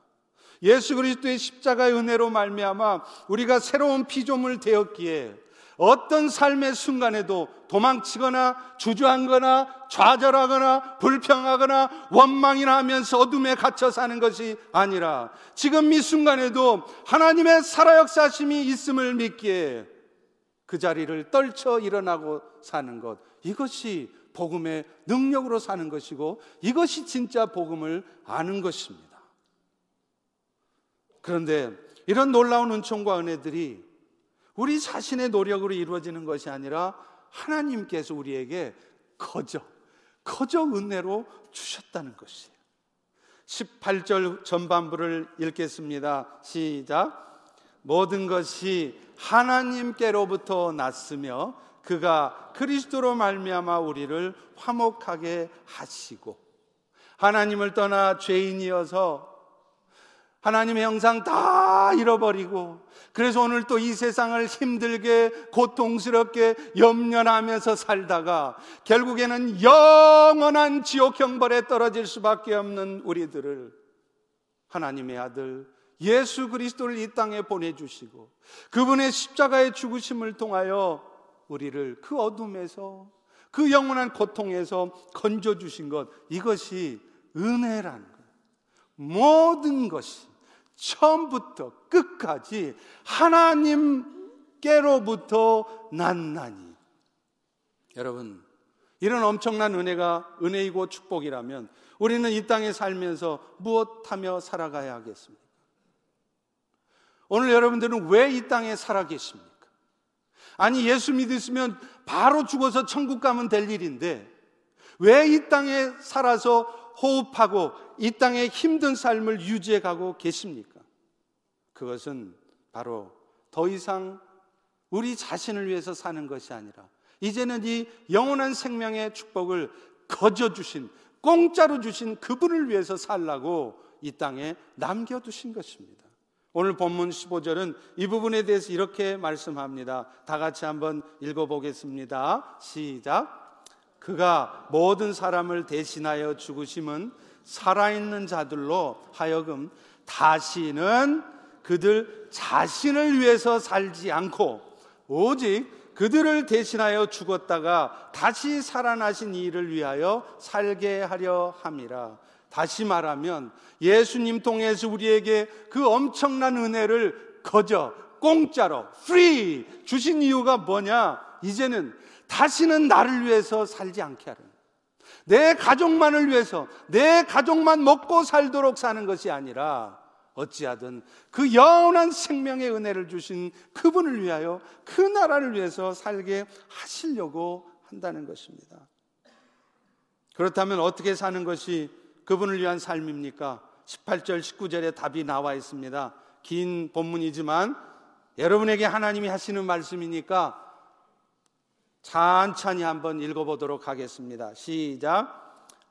예수 0.62 0.94
그리스도의 0.94 1.38
십자가의 1.38 1.92
은혜로 1.92 2.30
말미암아 2.30 3.02
우리가 3.28 3.58
새로운 3.58 4.04
피조물 4.04 4.60
되었기에 4.60 5.34
어떤 5.76 6.28
삶의 6.28 6.74
순간에도 6.74 7.48
도망치거나 7.68 8.76
주저앉거나 8.78 9.86
좌절하거나 9.90 10.98
불평하거나 10.98 12.08
원망이나 12.10 12.76
하면서 12.76 13.18
어둠에 13.18 13.54
갇혀 13.54 13.90
사는 13.90 14.18
것이 14.20 14.56
아니라 14.72 15.32
지금 15.54 15.92
이 15.92 16.00
순간에도 16.00 16.82
하나님의 17.06 17.62
살아 17.62 17.98
역사심이 17.98 18.62
있음을 18.66 19.14
믿기에 19.14 19.86
그 20.66 20.78
자리를 20.78 21.30
떨쳐 21.30 21.80
일어나고 21.80 22.42
사는 22.62 23.00
것 23.00 23.18
이것이 23.42 24.10
복음의 24.34 24.84
능력으로 25.06 25.58
사는 25.58 25.88
것이고 25.88 26.40
이것이 26.60 27.06
진짜 27.06 27.46
복음을 27.46 28.04
아는 28.24 28.60
것입니다. 28.60 29.20
그런데 31.20 31.72
이런 32.06 32.32
놀라운 32.32 32.72
은총과 32.72 33.18
은혜들이 33.18 33.91
우리 34.54 34.80
자신의 34.80 35.30
노력으로 35.30 35.74
이루어지는 35.74 36.24
것이 36.24 36.50
아니라 36.50 36.94
하나님께서 37.30 38.14
우리에게 38.14 38.74
거저, 39.16 39.60
거저 40.24 40.64
은혜로 40.64 41.26
주셨다는 41.50 42.16
것이에요. 42.16 42.52
18절 43.46 44.44
전반부를 44.44 45.28
읽겠습니다. 45.38 46.40
시작. 46.42 47.22
모든 47.82 48.26
것이 48.26 48.98
하나님께로부터 49.16 50.72
났으며 50.72 51.60
그가 51.82 52.52
그리스도로 52.54 53.14
말미암아 53.14 53.80
우리를 53.80 54.34
화목하게 54.56 55.50
하시고 55.64 56.38
하나님을 57.16 57.74
떠나 57.74 58.18
죄인이어서 58.18 59.31
하나님의 60.42 60.82
형상 60.82 61.22
다 61.24 61.92
잃어버리고 61.94 62.80
그래서 63.12 63.40
오늘 63.42 63.64
또 63.64 63.78
이 63.78 63.94
세상을 63.94 64.44
힘들게 64.46 65.30
고통스럽게 65.52 66.56
염려하면서 66.76 67.76
살다가 67.76 68.56
결국에는 68.84 69.62
영원한 69.62 70.82
지옥 70.84 71.18
형벌에 71.18 71.66
떨어질 71.68 72.06
수밖에 72.06 72.54
없는 72.54 73.02
우리들을 73.04 73.72
하나님의 74.68 75.18
아들 75.18 75.68
예수 76.00 76.48
그리스도를 76.48 76.98
이 76.98 77.14
땅에 77.14 77.42
보내주시고 77.42 78.30
그분의 78.70 79.12
십자가의 79.12 79.72
죽으심을 79.72 80.34
통하여 80.34 81.04
우리를 81.48 82.00
그 82.00 82.18
어둠에서 82.18 83.08
그 83.52 83.70
영원한 83.70 84.12
고통에서 84.12 84.92
건져주신 85.14 85.88
것 85.88 86.08
이것이 86.28 87.00
은혜라는 87.36 88.02
거예요. 88.02 88.22
모든 88.96 89.88
것이 89.88 90.31
처음부터 90.76 91.72
끝까지 91.88 92.76
하나님께로부터 93.04 95.88
난나니. 95.92 96.74
여러분, 97.96 98.44
이런 99.00 99.24
엄청난 99.24 99.74
은혜가 99.74 100.36
은혜이고 100.42 100.88
축복이라면 100.88 101.68
우리는 101.98 102.30
이 102.30 102.46
땅에 102.46 102.72
살면서 102.72 103.40
무엇하며 103.58 104.40
살아가야 104.40 104.94
하겠습니까? 104.94 105.42
오늘 107.28 107.50
여러분들은 107.50 108.08
왜 108.08 108.32
이 108.32 108.48
땅에 108.48 108.76
살아 108.76 109.06
계십니까? 109.06 109.50
아니, 110.56 110.88
예수 110.88 111.12
믿으시면 111.14 111.78
바로 112.04 112.44
죽어서 112.44 112.84
천국 112.86 113.20
가면 113.20 113.48
될 113.48 113.70
일인데 113.70 114.28
왜 114.98 115.26
이 115.26 115.48
땅에 115.48 115.90
살아서 116.00 116.81
호흡하고 117.00 117.72
이 117.98 118.10
땅의 118.10 118.48
힘든 118.48 118.94
삶을 118.94 119.40
유지해 119.40 119.80
가고 119.80 120.16
계십니까? 120.18 120.80
그것은 121.72 122.34
바로 122.72 123.12
더 123.50 123.68
이상 123.68 124.20
우리 124.90 125.16
자신을 125.16 125.66
위해서 125.68 125.94
사는 125.94 126.26
것이 126.26 126.52
아니라 126.52 126.88
이제는 127.20 127.64
이 127.64 127.86
영원한 128.10 128.54
생명의 128.54 129.14
축복을 129.14 129.70
거저 130.08 130.52
주신 130.52 130.90
공짜로 131.20 131.80
주신 131.80 132.16
그분을 132.16 132.68
위해서 132.68 132.96
살라고 132.96 133.80
이 134.00 134.12
땅에 134.12 134.56
남겨두신 134.74 135.52
것입니다. 135.52 136.02
오늘 136.52 136.76
본문 136.76 137.08
15절은 137.10 137.74
이 137.96 138.06
부분에 138.06 138.42
대해서 138.42 138.72
이렇게 138.72 139.16
말씀합니다. 139.16 140.06
다 140.26 140.36
같이 140.36 140.66
한번 140.66 141.02
읽어보겠습니다. 141.20 142.58
시작. 142.60 143.41
그가 144.04 144.66
모든 144.70 145.12
사람을 145.12 145.66
대신하여 145.66 146.36
죽으심은 146.36 147.12
살아있는 147.44 148.26
자들로 148.26 149.00
하여금 149.12 149.70
다시는 150.04 151.22
그들 151.62 152.28
자신을 152.30 153.20
위해서 153.20 153.58
살지 153.58 154.10
않고 154.10 154.60
오직 155.06 155.66
그들을 155.94 156.46
대신하여 156.46 157.06
죽었다가 157.06 158.10
다시 158.12 158.60
살아나신 158.60 159.34
이를 159.34 159.70
위하여 159.70 160.26
살게 160.40 161.02
하려 161.02 161.54
함이라. 161.62 162.18
다시 162.48 162.84
말하면 162.84 163.52
예수님 163.80 164.40
통해서 164.40 164.88
우리에게 164.88 165.48
그 165.70 165.86
엄청난 165.86 166.56
은혜를 166.56 167.40
거저 167.42 167.94
공짜로 168.20 168.86
free 169.04 169.66
주신 169.84 170.22
이유가 170.22 170.56
뭐냐? 170.56 171.20
이제는 171.42 171.94
다시는 172.32 172.88
나를 172.88 173.26
위해서 173.26 173.66
살지 173.66 174.00
않게 174.00 174.30
하는 174.30 174.50
내 175.26 175.54
가족만을 175.54 176.28
위해서 176.28 176.66
내 176.86 177.24
가족만 177.24 177.84
먹고 177.84 178.24
살도록 178.24 178.78
사는 178.78 179.04
것이 179.04 179.30
아니라 179.30 180.00
어찌하든 180.32 181.02
그 181.30 181.52
영원한 181.52 182.10
생명의 182.10 182.70
은혜를 182.74 183.08
주신 183.08 183.52
그분을 183.74 184.22
위하여 184.22 184.62
그 184.84 185.02
나라를 185.02 185.52
위해서 185.52 185.92
살게 185.92 186.46
하시려고 186.68 187.68
한다는 187.84 188.26
것입니다. 188.26 188.88
그렇다면 190.34 190.80
어떻게 190.80 191.14
사는 191.14 191.44
것이 191.44 191.90
그분을 192.24 192.58
위한 192.58 192.78
삶입니까? 192.78 193.62
18절, 193.84 194.40
19절에 194.40 194.94
답이 194.94 195.24
나와 195.24 195.52
있습니다. 195.52 196.14
긴 196.42 196.90
본문이지만 196.94 197.76
여러분에게 198.38 198.86
하나님이 198.86 199.28
하시는 199.28 199.62
말씀이니까 199.62 200.71
천천히 202.02 202.82
한번 202.82 203.20
읽어보도록 203.20 203.88
하겠습니다. 203.88 204.54
시작. 204.54 205.40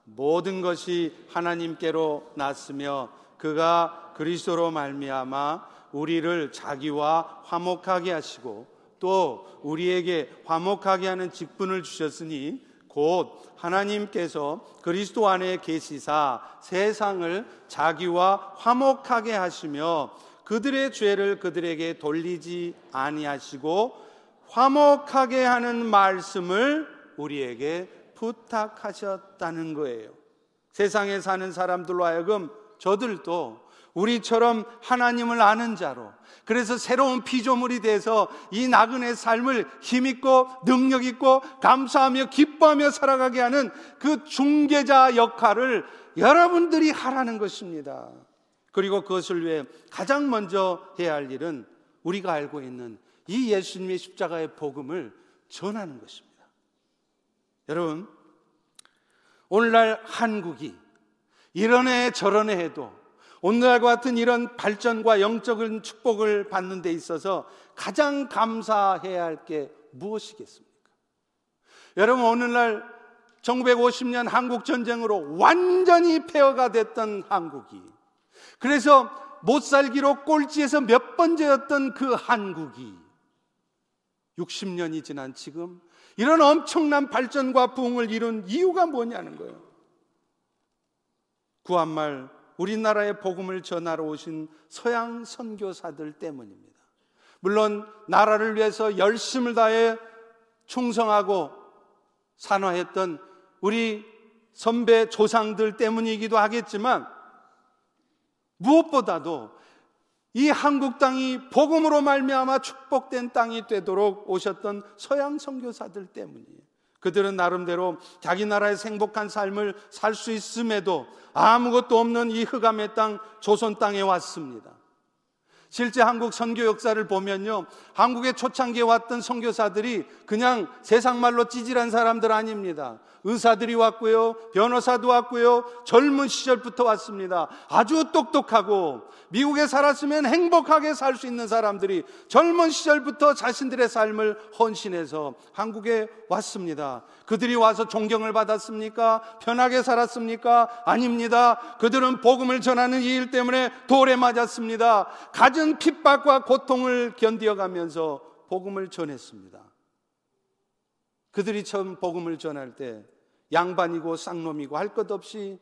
모든 0.04 0.62
것이 0.62 1.15
하나님께로 1.30 2.32
났으며 2.36 3.10
그가 3.38 4.13
그리스도로 4.15 4.71
말미암아 4.71 5.65
우리를 5.93 6.52
자기와 6.52 7.41
화목하게 7.43 8.12
하시고 8.12 8.67
또 9.00 9.47
우리에게 9.63 10.30
화목하게 10.45 11.08
하는 11.08 11.32
직분을 11.32 11.84
주셨으니 11.84 12.62
곧 12.88 13.41
하나님께서 13.56 14.65
그리스도 14.82 15.28
안에 15.28 15.58
계시사 15.62 16.41
세상을 16.62 17.45
자기와 17.67 18.54
화목하게 18.58 19.34
하시며 19.34 20.12
그들의 20.43 20.91
죄를 20.91 21.39
그들에게 21.39 22.00
돌리지 22.00 22.76
아니하시고 22.91 24.11
화목하게 24.51 25.43
하는 25.43 25.85
말씀을 25.85 26.87
우리에게 27.17 27.89
부탁하셨다는 28.15 29.73
거예요. 29.73 30.11
세상에 30.73 31.19
사는 31.21 31.51
사람들로 31.51 32.05
하여금 32.05 32.49
저들도 32.77 33.59
우리처럼 33.93 34.65
하나님을 34.81 35.41
아는 35.41 35.75
자로 35.75 36.11
그래서 36.45 36.77
새로운 36.77 37.23
피조물이 37.23 37.81
돼서 37.81 38.29
이 38.51 38.67
나그네 38.67 39.15
삶을 39.15 39.67
힘있고 39.81 40.47
능력있고 40.65 41.41
감사하며 41.61 42.25
기뻐하며 42.25 42.91
살아가게 42.91 43.41
하는 43.41 43.69
그 43.99 44.23
중개자 44.23 45.15
역할을 45.15 45.85
여러분들이 46.17 46.91
하라는 46.91 47.37
것입니다. 47.37 48.09
그리고 48.71 49.01
그것을 49.01 49.45
위해 49.45 49.65
가장 49.89 50.29
먼저 50.29 50.81
해야 50.99 51.13
할 51.13 51.31
일은 51.31 51.65
우리가 52.03 52.31
알고 52.31 52.61
있는 52.61 52.97
이 53.31 53.53
예수님의 53.53 53.97
십자가의 53.97 54.55
복음을 54.55 55.13
전하는 55.47 56.01
것입니다. 56.01 56.45
여러분, 57.69 58.09
오늘날 59.47 60.01
한국이 60.03 60.75
이런 61.53 61.87
애 61.87 62.11
저런 62.11 62.49
애 62.49 62.57
해도 62.57 62.93
오늘날과 63.41 63.95
같은 63.95 64.17
이런 64.17 64.57
발전과 64.57 65.21
영적인 65.21 65.81
축복을 65.81 66.49
받는 66.49 66.81
데 66.81 66.91
있어서 66.91 67.49
가장 67.73 68.27
감사해야 68.27 69.23
할 69.23 69.45
게 69.45 69.71
무엇이겠습니까? 69.91 70.71
여러분, 71.95 72.25
오늘날 72.25 72.83
1950년 73.41 74.27
한국전쟁으로 74.27 75.37
완전히 75.37 76.25
폐허가 76.27 76.73
됐던 76.73 77.23
한국이 77.29 77.81
그래서 78.59 79.09
못 79.41 79.63
살기로 79.63 80.23
꼴찌에서 80.25 80.81
몇 80.81 81.15
번째였던 81.15 81.93
그 81.93 82.13
한국이 82.13 83.00
60년이 84.41 85.04
지난 85.04 85.34
지금 85.34 85.82
이런 86.17 86.41
엄청난 86.41 87.10
발전과 87.10 87.73
부흥을 87.73 88.12
이룬 88.12 88.43
이유가 88.47 88.86
뭐냐는 88.86 89.36
거예요. 89.38 89.62
구한말 91.63 92.30
우리나라의 92.58 93.19
복음을 93.19 93.62
전하러 93.63 94.04
오신 94.04 94.49
서양 94.67 95.23
선교사들 95.23 96.13
때문입니다. 96.13 96.80
물론 97.39 97.88
나라를 98.08 98.56
위해서 98.56 98.97
열심을 98.97 99.56
다해 99.56 99.97
충성하고 100.65 101.51
산화했던 102.38 103.19
우리 103.62 104.06
선배 104.54 105.10
조상들 105.10 105.77
때문이기도 105.77 106.38
하겠지만 106.38 107.08
무엇보다도 108.58 109.51
이 110.33 110.49
한국 110.49 110.97
땅이 110.97 111.49
복음으로 111.49 112.01
말미암아 112.01 112.59
축복된 112.59 113.31
땅이 113.31 113.67
되도록 113.67 114.29
오셨던 114.29 114.83
서양 114.97 115.37
선교사들 115.37 116.07
때문이에요. 116.07 116.61
그들은 116.99 117.35
나름대로 117.35 117.97
자기 118.19 118.45
나라의 118.45 118.77
행복한 118.85 119.27
삶을 119.27 119.73
살 119.89 120.13
수 120.13 120.31
있음에도 120.31 121.07
아무것도 121.33 121.99
없는 121.99 122.31
이 122.31 122.43
흑암의 122.43 122.93
땅 122.93 123.19
조선 123.39 123.77
땅에 123.79 124.01
왔습니다. 124.01 124.71
실제 125.71 126.01
한국 126.01 126.34
선교 126.34 126.65
역사를 126.65 127.07
보면요. 127.07 127.65
한국의 127.93 128.34
초창기에 128.34 128.81
왔던 128.81 129.21
선교사들이 129.21 130.05
그냥 130.25 130.67
세상 130.81 131.21
말로 131.21 131.45
찌질한 131.45 131.89
사람들 131.91 132.29
아닙니다. 132.29 132.99
의사들이 133.23 133.75
왔고요. 133.75 134.34
변호사도 134.53 135.07
왔고요. 135.07 135.63
젊은 135.86 136.27
시절부터 136.27 136.84
왔습니다. 136.84 137.47
아주 137.69 138.12
똑똑하고 138.12 139.03
미국에 139.29 139.65
살았으면 139.65 140.25
행복하게 140.25 140.93
살 140.93 141.15
수 141.15 141.25
있는 141.25 141.47
사람들이 141.47 142.03
젊은 142.27 142.69
시절부터 142.69 143.36
자신들의 143.36 143.88
삶을 143.88 144.39
헌신해서 144.60 145.36
한국에 145.53 146.10
왔습니다. 146.27 147.03
그들이 147.31 147.55
와서 147.55 147.87
존경을 147.87 148.33
받았습니까? 148.33 149.39
편하게 149.39 149.81
살았습니까? 149.83 150.83
아닙니다. 150.83 151.77
그들은 151.79 152.19
복음을 152.19 152.59
전하는 152.59 153.01
이 153.01 153.11
일 153.11 153.31
때문에 153.31 153.71
돌에 153.87 154.17
맞았습니다. 154.17 155.07
갖은 155.31 155.79
핍박과 155.79 156.43
고통을 156.43 157.13
견디어가면서 157.15 158.19
복음을 158.49 158.89
전했습니다. 158.89 159.63
그들이 161.31 161.63
처음 161.63 161.95
복음을 161.95 162.37
전할 162.37 162.75
때 162.75 163.05
양반이고 163.53 164.17
쌍놈이고 164.17 164.77
할 164.77 164.89
것 164.93 165.09
없이 165.09 165.57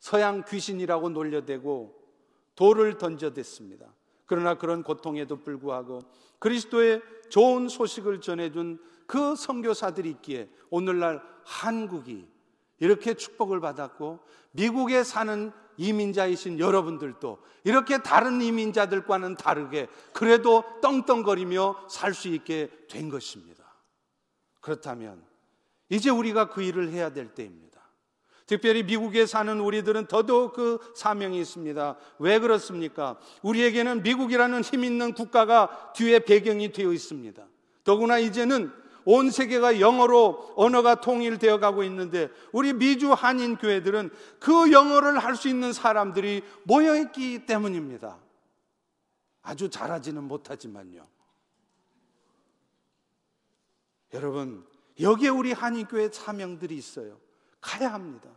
서양 0.00 0.44
귀신이라고 0.44 1.08
놀려대고 1.08 1.94
돌을 2.56 2.98
던져댔습니다. 2.98 3.86
그러나 4.26 4.58
그런 4.58 4.82
고통에도 4.82 5.36
불구하고 5.36 6.00
그리스도의 6.38 7.00
좋은 7.30 7.68
소식을 7.68 8.20
전해준 8.20 8.78
그 9.10 9.34
선교사들이 9.34 10.08
있기에 10.10 10.48
오늘날 10.70 11.20
한국이 11.44 12.28
이렇게 12.78 13.14
축복을 13.14 13.58
받았고 13.58 14.20
미국에 14.52 15.02
사는 15.02 15.50
이민자이신 15.78 16.60
여러분들도 16.60 17.42
이렇게 17.64 17.98
다른 17.98 18.40
이민자들과는 18.40 19.34
다르게 19.34 19.88
그래도 20.12 20.62
떵떵거리며 20.80 21.88
살 21.90 22.14
수 22.14 22.28
있게 22.28 22.70
된 22.88 23.08
것입니다. 23.08 23.64
그렇다면 24.60 25.24
이제 25.88 26.08
우리가 26.08 26.48
그 26.48 26.62
일을 26.62 26.90
해야 26.90 27.12
될 27.12 27.34
때입니다. 27.34 27.80
특별히 28.46 28.84
미국에 28.84 29.26
사는 29.26 29.58
우리들은 29.58 30.06
더더욱 30.06 30.52
그 30.52 30.78
사명이 30.94 31.40
있습니다. 31.40 31.96
왜 32.20 32.38
그렇습니까? 32.38 33.18
우리에게는 33.42 34.04
미국이라는 34.04 34.62
힘 34.62 34.84
있는 34.84 35.14
국가가 35.14 35.92
뒤에 35.96 36.20
배경이 36.20 36.70
되어 36.70 36.92
있습니다. 36.92 37.44
더구나 37.82 38.18
이제는 38.18 38.78
온 39.12 39.30
세계가 39.32 39.80
영어로 39.80 40.52
언어가 40.54 41.00
통일되어 41.00 41.58
가고 41.58 41.82
있는데 41.82 42.30
우리 42.52 42.72
미주 42.72 43.12
한인 43.12 43.56
교회들은 43.56 44.10
그 44.38 44.70
영어를 44.70 45.18
할 45.18 45.34
수 45.34 45.48
있는 45.48 45.72
사람들이 45.72 46.42
모여 46.64 46.94
있기 46.96 47.46
때문입니다. 47.46 48.18
아주 49.42 49.68
잘하지는 49.70 50.22
못하지만요. 50.24 51.06
여러분, 54.12 54.66
여기에 55.00 55.28
우리 55.30 55.52
한인교회 55.52 56.10
사명들이 56.10 56.76
있어요. 56.76 57.18
가야 57.60 57.92
합니다. 57.92 58.28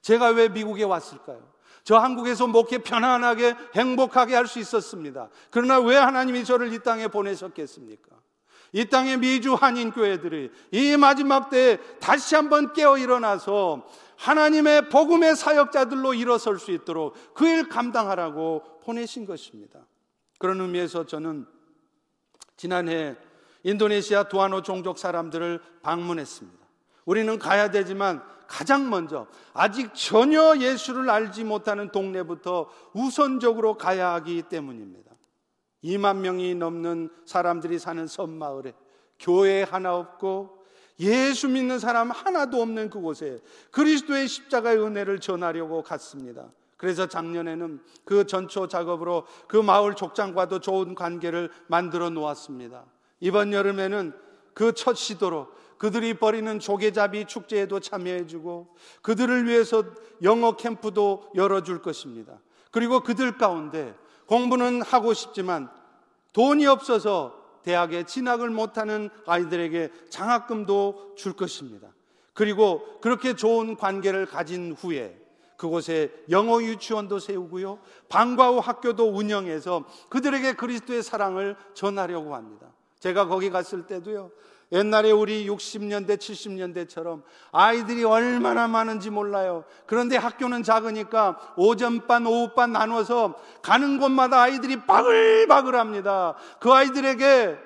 제가 0.00 0.28
왜 0.30 0.48
미국에 0.48 0.82
왔을까요? 0.84 1.52
저 1.84 1.96
한국에서 1.96 2.46
목회 2.48 2.78
편안하게 2.78 3.54
행복하게 3.74 4.34
할 4.34 4.46
수 4.46 4.58
있었습니다. 4.58 5.30
그러나 5.50 5.78
왜 5.80 5.96
하나님이 5.96 6.44
저를 6.44 6.72
이 6.72 6.78
땅에 6.80 7.08
보내셨겠습니까? 7.08 8.21
이 8.72 8.86
땅의 8.86 9.18
미주 9.18 9.54
한인 9.54 9.90
교회들이 9.90 10.50
이 10.70 10.96
마지막 10.96 11.50
때에 11.50 11.76
다시 12.00 12.34
한번 12.34 12.72
깨어 12.72 12.96
일어나서 12.98 13.86
하나님의 14.16 14.88
복음의 14.88 15.36
사역자들로 15.36 16.14
일어설 16.14 16.58
수 16.58 16.70
있도록 16.70 17.14
그 17.34 17.46
일 17.46 17.68
감당하라고 17.68 18.62
보내신 18.82 19.26
것입니다. 19.26 19.80
그런 20.38 20.60
의미에서 20.60 21.06
저는 21.06 21.46
지난해 22.56 23.16
인도네시아 23.62 24.24
두아노 24.24 24.62
종족 24.62 24.98
사람들을 24.98 25.60
방문했습니다. 25.82 26.58
우리는 27.04 27.38
가야 27.38 27.70
되지만 27.70 28.22
가장 28.46 28.90
먼저 28.90 29.26
아직 29.52 29.92
전혀 29.94 30.56
예수를 30.58 31.08
알지 31.10 31.44
못하는 31.44 31.90
동네부터 31.90 32.70
우선적으로 32.92 33.76
가야 33.76 34.12
하기 34.14 34.42
때문입니다. 34.42 35.11
2만 35.84 36.18
명이 36.18 36.54
넘는 36.54 37.10
사람들이 37.24 37.78
사는 37.78 38.06
섬마을에 38.06 38.72
교회 39.18 39.62
하나 39.62 39.96
없고 39.96 40.62
예수 41.00 41.48
믿는 41.48 41.78
사람 41.78 42.10
하나도 42.10 42.60
없는 42.60 42.90
그곳에 42.90 43.40
그리스도의 43.70 44.28
십자가의 44.28 44.78
은혜를 44.78 45.20
전하려고 45.20 45.82
갔습니다. 45.82 46.50
그래서 46.76 47.06
작년에는 47.06 47.80
그 48.04 48.26
전초 48.26 48.68
작업으로 48.68 49.24
그 49.46 49.56
마을 49.56 49.94
족장과도 49.94 50.60
좋은 50.60 50.94
관계를 50.94 51.50
만들어 51.68 52.10
놓았습니다. 52.10 52.84
이번 53.20 53.52
여름에는 53.52 54.12
그 54.54 54.72
첫 54.72 54.96
시도로 54.96 55.48
그들이 55.78 56.14
벌이는 56.14 56.60
조개잡이 56.60 57.24
축제에도 57.24 57.80
참여해주고 57.80 58.76
그들을 59.02 59.48
위해서 59.48 59.84
영어 60.22 60.56
캠프도 60.56 61.32
열어줄 61.34 61.82
것입니다. 61.82 62.38
그리고 62.70 63.00
그들 63.00 63.36
가운데 63.36 63.94
공부는 64.26 64.82
하고 64.82 65.14
싶지만 65.14 65.70
돈이 66.32 66.66
없어서 66.66 67.40
대학에 67.62 68.04
진학을 68.04 68.50
못하는 68.50 69.10
아이들에게 69.26 69.90
장학금도 70.10 71.14
줄 71.16 71.34
것입니다. 71.34 71.88
그리고 72.32 72.98
그렇게 73.00 73.34
좋은 73.34 73.76
관계를 73.76 74.26
가진 74.26 74.72
후에 74.72 75.18
그곳에 75.56 76.12
영어 76.30 76.60
유치원도 76.60 77.20
세우고요. 77.20 77.78
방과 78.08 78.50
후 78.50 78.58
학교도 78.58 79.10
운영해서 79.10 79.84
그들에게 80.08 80.54
그리스도의 80.54 81.04
사랑을 81.04 81.56
전하려고 81.74 82.34
합니다. 82.34 82.66
제가 82.98 83.26
거기 83.26 83.50
갔을 83.50 83.86
때도요. 83.86 84.30
옛날에 84.72 85.10
우리 85.10 85.46
60년대, 85.46 86.16
70년대처럼 86.16 87.22
아이들이 87.52 88.04
얼마나 88.04 88.66
많은지 88.66 89.10
몰라요. 89.10 89.64
그런데 89.86 90.16
학교는 90.16 90.62
작으니까 90.62 91.54
오전반, 91.58 92.26
오후반 92.26 92.72
나눠서 92.72 93.36
가는 93.60 93.98
곳마다 93.98 94.40
아이들이 94.40 94.76
바글바글 94.86 95.76
합니다. 95.76 96.36
그 96.58 96.72
아이들에게 96.72 97.58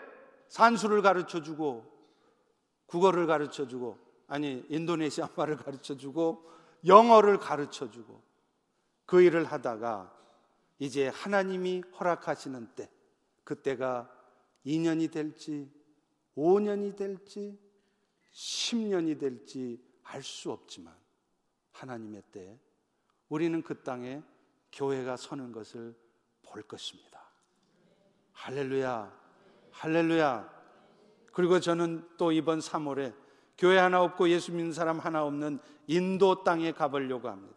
산수를 0.49 1.01
가르쳐 1.01 1.43
주고, 1.43 1.85
국어를 2.87 3.29
가르쳐 3.29 3.69
주고, 3.69 3.99
아니, 4.27 4.65
인도네시아 4.69 5.29
말을 5.37 5.57
가르쳐 5.59 5.97
주고, 5.97 6.51
영어를 6.85 7.39
가르쳐 7.39 7.89
주고, 7.89 8.21
그 9.07 9.23
일을 9.23 9.45
하다가 9.45 10.13
이제 10.81 11.07
하나님이 11.09 11.85
허락하시는 12.01 12.69
때, 12.75 12.91
그때가 13.45 14.11
2년이 14.67 15.13
될지 15.13 15.71
5년이 16.37 16.97
될지 16.97 17.59
10년이 18.33 19.19
될지 19.19 19.83
알 20.03 20.23
수 20.23 20.53
없지만 20.53 20.95
하나님의 21.73 22.23
때 22.31 22.59
우리는 23.29 23.61
그 23.63 23.83
땅에 23.83 24.23
교회가 24.73 25.17
서는 25.17 25.53
것을 25.53 25.95
볼 26.43 26.63
것입니다. 26.63 27.21
할렐루야, 28.33 29.13
할렐루야. 29.73 30.57
그리고 31.33 31.59
저는 31.61 32.09
또 32.17 32.33
이번 32.33 32.61
3월에 32.61 33.15
교회 33.59 33.79
하나 33.79 34.03
없고 34.03 34.29
예수 34.29 34.53
믿는 34.53 34.73
사람 34.73 34.99
하나 34.99 35.25
없는 35.25 35.59
인도 35.87 36.45
땅에 36.45 36.73
가보려고 36.73 37.29
합니다. 37.29 37.57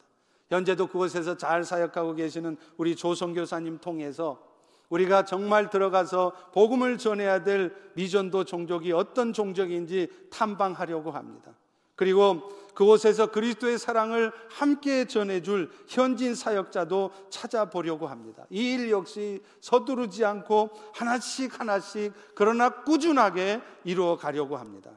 현재도 0.49 0.87
그곳에서 0.87 1.37
잘 1.37 1.63
사역하고 1.63 2.15
계시는 2.15 2.57
우리 2.77 2.95
조성교사님 2.95 3.79
통해서 3.79 4.48
우리가 4.89 5.23
정말 5.25 5.69
들어가서 5.69 6.33
복음을 6.53 6.97
전해야 6.97 7.43
될 7.43 7.75
미전도 7.93 8.43
종족이 8.43 8.91
어떤 8.91 9.33
종족인지 9.33 10.09
탐방하려고 10.31 11.11
합니다. 11.11 11.51
그리고 11.95 12.49
그곳에서 12.73 13.27
그리스도의 13.27 13.77
사랑을 13.77 14.31
함께 14.49 15.03
전해줄 15.05 15.69
현진 15.89 16.33
사역자도 16.33 17.11
찾아보려고 17.29 18.07
합니다. 18.07 18.45
이 18.49 18.73
일 18.73 18.89
역시 18.89 19.43
서두르지 19.59 20.23
않고 20.23 20.69
하나씩 20.93 21.59
하나씩 21.59 22.13
그러나 22.35 22.69
꾸준하게 22.83 23.61
이루어 23.83 24.15
가려고 24.15 24.55
합니다. 24.55 24.91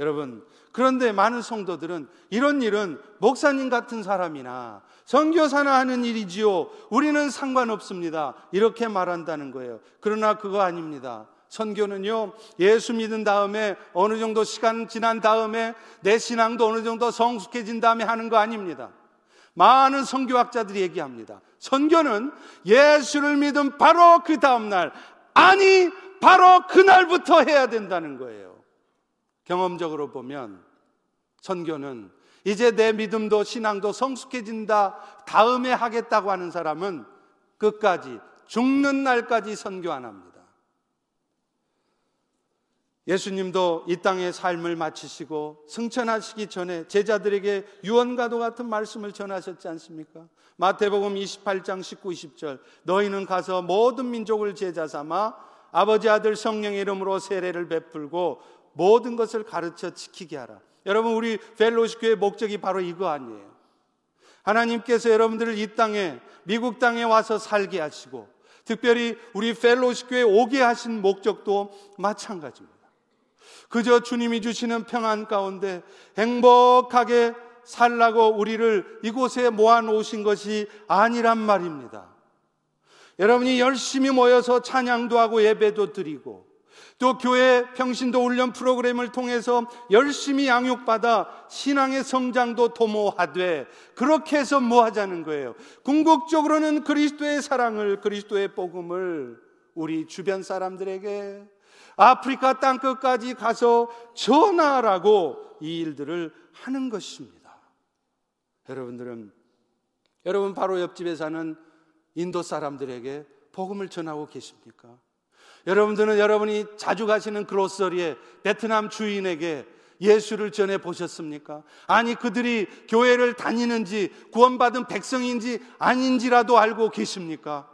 여러분, 0.00 0.44
그런데 0.72 1.12
많은 1.12 1.40
성도들은 1.40 2.08
이런 2.30 2.62
일은 2.62 3.00
목사님 3.18 3.68
같은 3.68 4.02
사람이나 4.02 4.82
선교사나 5.04 5.78
하는 5.78 6.04
일이지요. 6.04 6.70
우리는 6.90 7.30
상관없습니다. 7.30 8.34
이렇게 8.52 8.88
말한다는 8.88 9.50
거예요. 9.50 9.80
그러나 10.00 10.38
그거 10.38 10.62
아닙니다. 10.62 11.26
선교는요, 11.48 12.32
예수 12.58 12.94
믿은 12.94 13.22
다음에 13.22 13.76
어느 13.92 14.18
정도 14.18 14.42
시간 14.42 14.88
지난 14.88 15.20
다음에 15.20 15.74
내 16.00 16.18
신앙도 16.18 16.66
어느 16.66 16.82
정도 16.82 17.10
성숙해진 17.10 17.80
다음에 17.80 18.02
하는 18.02 18.28
거 18.28 18.38
아닙니다. 18.38 18.90
많은 19.52 20.04
선교학자들이 20.04 20.80
얘기합니다. 20.80 21.40
선교는 21.60 22.32
예수를 22.66 23.36
믿은 23.36 23.78
바로 23.78 24.20
그 24.24 24.40
다음날, 24.40 24.92
아니, 25.32 25.90
바로 26.20 26.66
그날부터 26.66 27.42
해야 27.42 27.68
된다는 27.68 28.18
거예요. 28.18 28.56
경험적으로 29.44 30.10
보면 30.10 30.64
선교는 31.42 32.10
이제 32.44 32.70
내 32.70 32.92
믿음도 32.92 33.42
신앙도 33.42 33.92
성숙해진다 33.92 35.24
다음에 35.26 35.72
하겠다고 35.72 36.30
하는 36.30 36.50
사람은 36.50 37.06
끝까지 37.58 38.20
죽는 38.46 39.02
날까지 39.02 39.56
선교 39.56 39.90
안 39.92 40.04
합니다. 40.04 40.34
예수님도 43.06 43.84
이 43.86 43.96
땅의 43.96 44.32
삶을 44.32 44.76
마치시고 44.76 45.64
승천하시기 45.68 46.46
전에 46.46 46.88
제자들에게 46.88 47.66
유언과도 47.84 48.38
같은 48.38 48.66
말씀을 48.66 49.12
전하셨지 49.12 49.68
않습니까? 49.68 50.26
마태복음 50.56 51.14
28장 51.14 51.82
19, 51.82 52.10
20절 52.10 52.60
너희는 52.84 53.26
가서 53.26 53.60
모든 53.60 54.10
민족을 54.10 54.54
제자 54.54 54.86
삼아 54.86 55.34
아버지 55.70 56.08
아들 56.08 56.36
성령의 56.36 56.80
이름으로 56.80 57.18
세례를 57.18 57.68
베풀고 57.68 58.40
모든 58.72 59.16
것을 59.16 59.44
가르쳐 59.44 59.90
지키게 59.90 60.36
하라. 60.36 60.60
여러분 60.86 61.14
우리 61.14 61.38
펠로시 61.56 61.98
교의 61.98 62.16
목적이 62.16 62.58
바로 62.58 62.80
이거 62.80 63.08
아니에요. 63.08 63.54
하나님께서 64.42 65.10
여러분들을 65.10 65.58
이 65.58 65.74
땅에 65.74 66.18
미국 66.44 66.78
땅에 66.78 67.02
와서 67.02 67.38
살게 67.38 67.80
하시고 67.80 68.28
특별히 68.64 69.16
우리 69.32 69.54
펠로시 69.54 70.06
교회 70.06 70.22
오게 70.22 70.60
하신 70.60 71.00
목적도 71.00 71.72
마찬가지입니다. 71.98 72.74
그저 73.68 74.00
주님이 74.00 74.40
주시는 74.40 74.84
평안 74.84 75.26
가운데 75.26 75.82
행복하게 76.16 77.34
살라고 77.64 78.36
우리를 78.36 79.00
이곳에 79.02 79.50
모아 79.50 79.80
놓으신 79.80 80.22
것이 80.22 80.68
아니란 80.86 81.38
말입니다. 81.38 82.14
여러분이 83.18 83.60
열심히 83.60 84.10
모여서 84.10 84.60
찬양도 84.60 85.18
하고 85.18 85.42
예배도 85.42 85.92
드리고 85.92 86.46
또 86.98 87.18
교회 87.18 87.64
평신도 87.74 88.22
훈련 88.24 88.52
프로그램을 88.52 89.10
통해서 89.10 89.66
열심히 89.90 90.46
양육받아 90.46 91.46
신앙의 91.48 92.04
성장도 92.04 92.68
도모하되 92.68 93.66
그렇게 93.94 94.38
해서 94.38 94.60
뭐 94.60 94.84
하자는 94.84 95.24
거예요? 95.24 95.54
궁극적으로는 95.82 96.84
그리스도의 96.84 97.42
사랑을 97.42 98.00
그리스도의 98.00 98.54
복음을 98.54 99.42
우리 99.74 100.06
주변 100.06 100.42
사람들에게 100.42 101.48
아프리카 101.96 102.60
땅 102.60 102.78
끝까지 102.78 103.34
가서 103.34 103.88
전하라고 104.14 105.36
이 105.60 105.80
일들을 105.80 106.32
하는 106.52 106.90
것입니다. 106.90 107.58
여러분들은 108.68 109.32
여러분 110.26 110.54
바로 110.54 110.80
옆집에 110.80 111.16
사는 111.16 111.56
인도 112.14 112.42
사람들에게 112.42 113.26
복음을 113.52 113.88
전하고 113.88 114.26
계십니까? 114.26 114.98
여러분들은 115.66 116.18
여러분이 116.18 116.66
자주 116.76 117.06
가시는 117.06 117.46
그로서리에 117.46 118.16
베트남 118.42 118.90
주인에게 118.90 119.66
예수를 120.00 120.50
전해 120.50 120.78
보셨습니까? 120.78 121.62
아니, 121.86 122.14
그들이 122.14 122.66
교회를 122.88 123.34
다니는지 123.34 124.12
구원받은 124.32 124.86
백성인지 124.86 125.60
아닌지라도 125.78 126.58
알고 126.58 126.90
계십니까? 126.90 127.70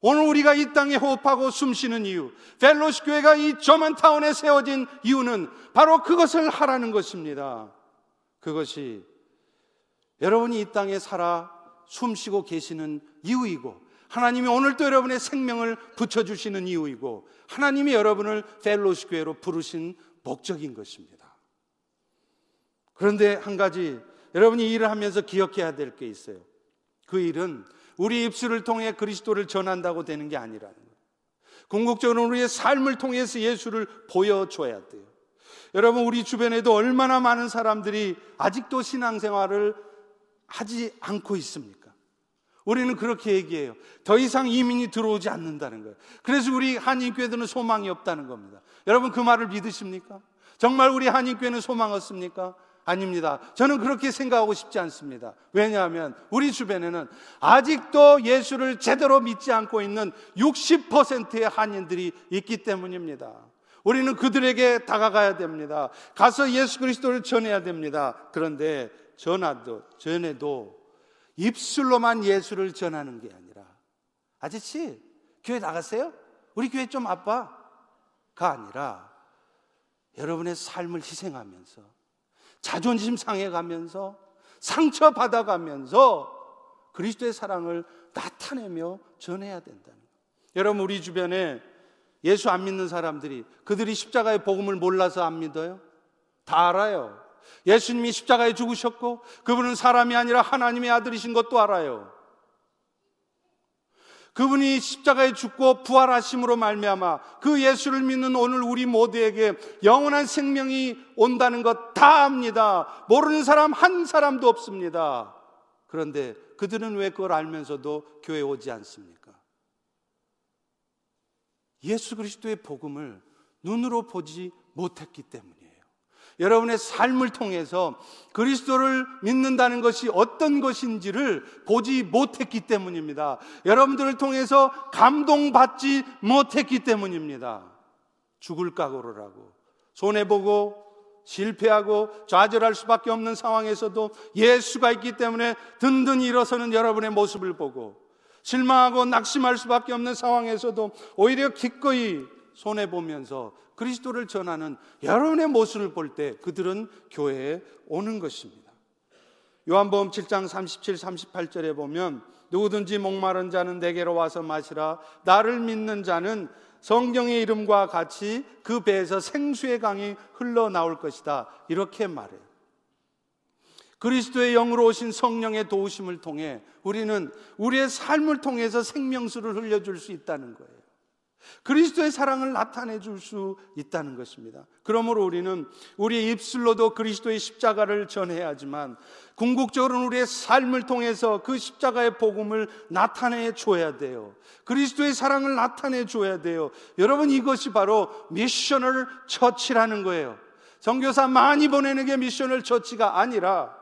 오늘 0.00 0.26
우리가 0.26 0.54
이 0.54 0.72
땅에 0.72 0.96
호흡하고 0.96 1.50
숨 1.50 1.72
쉬는 1.72 2.04
이유, 2.04 2.30
펠로시 2.60 3.04
교회가 3.04 3.36
이 3.36 3.58
저만타운에 3.58 4.34
세워진 4.34 4.86
이유는 5.02 5.48
바로 5.72 6.02
그것을 6.02 6.50
하라는 6.50 6.90
것입니다. 6.90 7.72
그것이 8.40 9.02
여러분이 10.20 10.60
이 10.60 10.66
땅에 10.72 10.98
살아 10.98 11.50
숨 11.86 12.14
쉬고 12.14 12.44
계시는 12.44 13.00
이유이고 13.22 13.83
하나님이 14.14 14.46
오늘도 14.46 14.84
여러분의 14.84 15.18
생명을 15.18 15.74
붙여주시는 15.96 16.68
이유이고 16.68 17.26
하나님이 17.48 17.94
여러분을 17.94 18.44
펠로시 18.62 19.08
교회로 19.08 19.34
부르신 19.40 19.96
목적인 20.22 20.72
것입니다. 20.72 21.36
그런데 22.92 23.34
한 23.34 23.56
가지 23.56 24.00
여러분이 24.36 24.72
일을 24.72 24.88
하면서 24.88 25.20
기억해야 25.20 25.74
될 25.74 25.96
게 25.96 26.06
있어요. 26.06 26.38
그 27.08 27.18
일은 27.18 27.64
우리 27.96 28.24
입술을 28.24 28.62
통해 28.62 28.92
그리스도를 28.92 29.48
전한다고 29.48 30.04
되는 30.04 30.28
게 30.28 30.36
아니라는 30.36 30.76
거예요. 30.76 30.94
궁극적으로 31.66 32.24
우리의 32.26 32.48
삶을 32.48 32.98
통해서 32.98 33.40
예수를 33.40 33.88
보여줘야 34.08 34.86
돼요. 34.86 35.02
여러분, 35.74 36.04
우리 36.06 36.22
주변에도 36.22 36.72
얼마나 36.72 37.18
많은 37.18 37.48
사람들이 37.48 38.14
아직도 38.38 38.82
신앙생활을 38.82 39.74
하지 40.46 40.92
않고 41.00 41.34
있습니까? 41.34 41.83
우리는 42.64 42.96
그렇게 42.96 43.32
얘기해요. 43.32 43.74
더 44.04 44.18
이상 44.18 44.48
이민이 44.48 44.90
들어오지 44.90 45.28
않는다는 45.28 45.82
거예요. 45.82 45.96
그래서 46.22 46.52
우리 46.52 46.76
한인교회들은 46.76 47.46
소망이 47.46 47.88
없다는 47.90 48.26
겁니다. 48.26 48.60
여러분 48.86 49.10
그 49.10 49.20
말을 49.20 49.48
믿으십니까? 49.48 50.20
정말 50.58 50.90
우리 50.90 51.08
한인교회는 51.08 51.60
소망 51.60 51.92
없습니까? 51.92 52.54
아닙니다. 52.84 53.38
저는 53.54 53.78
그렇게 53.78 54.10
생각하고 54.10 54.52
싶지 54.52 54.78
않습니다. 54.78 55.34
왜냐하면 55.52 56.14
우리 56.30 56.52
주변에는 56.52 57.08
아직도 57.40 58.24
예수를 58.24 58.78
제대로 58.78 59.20
믿지 59.20 59.52
않고 59.52 59.80
있는 59.80 60.12
60%의 60.36 61.48
한인들이 61.48 62.12
있기 62.30 62.58
때문입니다. 62.58 63.32
우리는 63.84 64.14
그들에게 64.16 64.80
다가가야 64.86 65.36
됩니다. 65.36 65.90
가서 66.14 66.50
예수 66.52 66.78
그리스도를 66.80 67.22
전해야 67.22 67.62
됩니다. 67.62 68.16
그런데 68.32 68.90
전화도 69.16 69.82
전에도 69.98 70.83
입술로만 71.36 72.24
예수를 72.24 72.72
전하는 72.72 73.20
게 73.20 73.28
아니라 73.34 73.64
아저씨 74.38 75.00
교회 75.42 75.58
나갔어요? 75.58 76.12
우리 76.54 76.68
교회 76.68 76.86
좀 76.86 77.06
아빠가 77.06 77.52
아니라 78.36 79.12
여러분의 80.16 80.54
삶을 80.54 81.00
희생하면서 81.00 81.82
자존심 82.60 83.16
상해가면서 83.16 84.18
상처 84.60 85.10
받아가면서 85.10 86.32
그리스도의 86.92 87.32
사랑을 87.32 87.84
나타내며 88.14 88.98
전해야 89.18 89.60
된다는. 89.60 90.00
여러분 90.56 90.80
우리 90.80 91.02
주변에 91.02 91.60
예수 92.22 92.48
안 92.48 92.64
믿는 92.64 92.88
사람들이 92.88 93.44
그들이 93.64 93.94
십자가의 93.94 94.44
복음을 94.44 94.76
몰라서 94.76 95.24
안 95.24 95.40
믿어요? 95.40 95.80
다 96.44 96.68
알아요. 96.68 97.23
예수님이 97.66 98.12
십자가에 98.12 98.54
죽으셨고 98.54 99.22
그분은 99.44 99.74
사람이 99.74 100.14
아니라 100.16 100.42
하나님의 100.42 100.90
아들이신 100.90 101.32
것도 101.32 101.60
알아요. 101.60 102.12
그분이 104.34 104.80
십자가에 104.80 105.32
죽고 105.32 105.84
부활하심으로 105.84 106.56
말미암아 106.56 107.38
그 107.40 107.62
예수를 107.62 108.02
믿는 108.02 108.34
오늘 108.34 108.62
우리 108.62 108.84
모두에게 108.84 109.54
영원한 109.84 110.26
생명이 110.26 110.98
온다는 111.16 111.62
것 111.62 111.94
다 111.94 112.24
압니다. 112.24 113.06
모르는 113.08 113.44
사람 113.44 113.72
한 113.72 114.04
사람도 114.04 114.48
없습니다. 114.48 115.34
그런데 115.86 116.34
그들은 116.58 116.96
왜 116.96 117.10
그걸 117.10 117.32
알면서도 117.32 118.20
교회 118.22 118.40
오지 118.40 118.70
않습니까? 118.70 119.32
예수 121.84 122.16
그리스도의 122.16 122.56
복음을 122.56 123.22
눈으로 123.62 124.02
보지 124.02 124.50
못했기 124.72 125.22
때문이에요. 125.22 125.53
여러분의 126.40 126.78
삶을 126.78 127.30
통해서 127.30 127.98
그리스도를 128.32 129.06
믿는다는 129.22 129.80
것이 129.80 130.08
어떤 130.12 130.60
것인지를 130.60 131.44
보지 131.66 132.02
못했기 132.02 132.62
때문입니다. 132.62 133.38
여러분들을 133.64 134.18
통해서 134.18 134.70
감동받지 134.92 136.04
못했기 136.20 136.80
때문입니다. 136.80 137.64
죽을 138.40 138.74
각오를 138.74 139.16
하고 139.22 139.52
손해보고 139.94 140.84
실패하고 141.24 142.26
좌절할 142.26 142.74
수밖에 142.74 143.10
없는 143.10 143.34
상황에서도 143.34 144.10
예수가 144.36 144.92
있기 144.92 145.16
때문에 145.16 145.54
든든히 145.78 146.26
일어서는 146.26 146.72
여러분의 146.72 147.10
모습을 147.10 147.56
보고 147.56 147.96
실망하고 148.42 149.06
낙심할 149.06 149.56
수밖에 149.56 149.92
없는 149.92 150.14
상황에서도 150.14 150.90
오히려 151.16 151.48
기꺼이 151.48 152.20
손해보면서 152.52 153.52
그리스도를 153.76 154.26
전하는 154.26 154.76
여러분의 155.02 155.48
모습을 155.48 155.92
볼 155.92 156.14
때 156.14 156.36
그들은 156.42 156.88
교회에 157.10 157.62
오는 157.86 158.18
것입니다. 158.18 158.72
요한복음 159.68 160.10
7장 160.10 160.46
37, 160.46 160.94
38절에 160.94 161.74
보면 161.74 162.22
누구든지 162.50 162.98
목마른 162.98 163.50
자는 163.50 163.80
내게로 163.80 164.14
와서 164.14 164.42
마시라 164.42 165.00
나를 165.24 165.60
믿는 165.60 166.02
자는 166.02 166.48
성경의 166.80 167.40
이름과 167.42 167.86
같이 167.86 168.44
그 168.62 168.80
배에서 168.80 169.18
생수의 169.18 169.78
강이 169.80 170.16
흘러나올 170.34 170.98
것이다. 170.98 171.48
이렇게 171.68 172.06
말해요. 172.06 172.44
그리스도의 173.98 174.52
영으로 174.52 174.84
오신 174.84 175.12
성령의 175.12 175.70
도우심을 175.70 176.20
통해 176.20 176.62
우리는 176.82 177.32
우리의 177.56 177.88
삶을 177.88 178.42
통해서 178.42 178.82
생명수를 178.82 179.56
흘려줄 179.56 179.98
수 179.98 180.12
있다는 180.12 180.54
거예요. 180.54 180.83
그리스도의 181.62 182.10
사랑을 182.10 182.52
나타내 182.52 183.00
줄 183.00 183.24
수 183.24 183.56
있다는 183.76 184.16
것입니다. 184.16 184.66
그러므로 184.82 185.24
우리는 185.24 185.66
우리의 185.96 186.30
입술로도 186.32 186.94
그리스도의 186.94 187.38
십자가를 187.38 188.06
전해야 188.06 188.48
하지만 188.48 188.96
궁극적으로는 189.36 190.06
우리의 190.06 190.26
삶을 190.26 190.84
통해서 190.84 191.42
그 191.42 191.56
십자가의 191.56 192.18
복음을 192.18 192.68
나타내 192.88 193.52
줘야 193.52 193.96
돼요. 193.96 194.34
그리스도의 194.64 195.14
사랑을 195.14 195.54
나타내 195.54 196.04
줘야 196.04 196.40
돼요. 196.40 196.70
여러분 196.98 197.30
이것이 197.30 197.72
바로 197.72 198.10
missional 198.30 199.08
church라는 199.26 200.02
거예요. 200.02 200.38
선교사 200.80 201.26
많이 201.26 201.68
보내는 201.68 202.04
게 202.04 202.16
missional 202.16 202.62
church가 202.62 203.18
아니라 203.18 203.74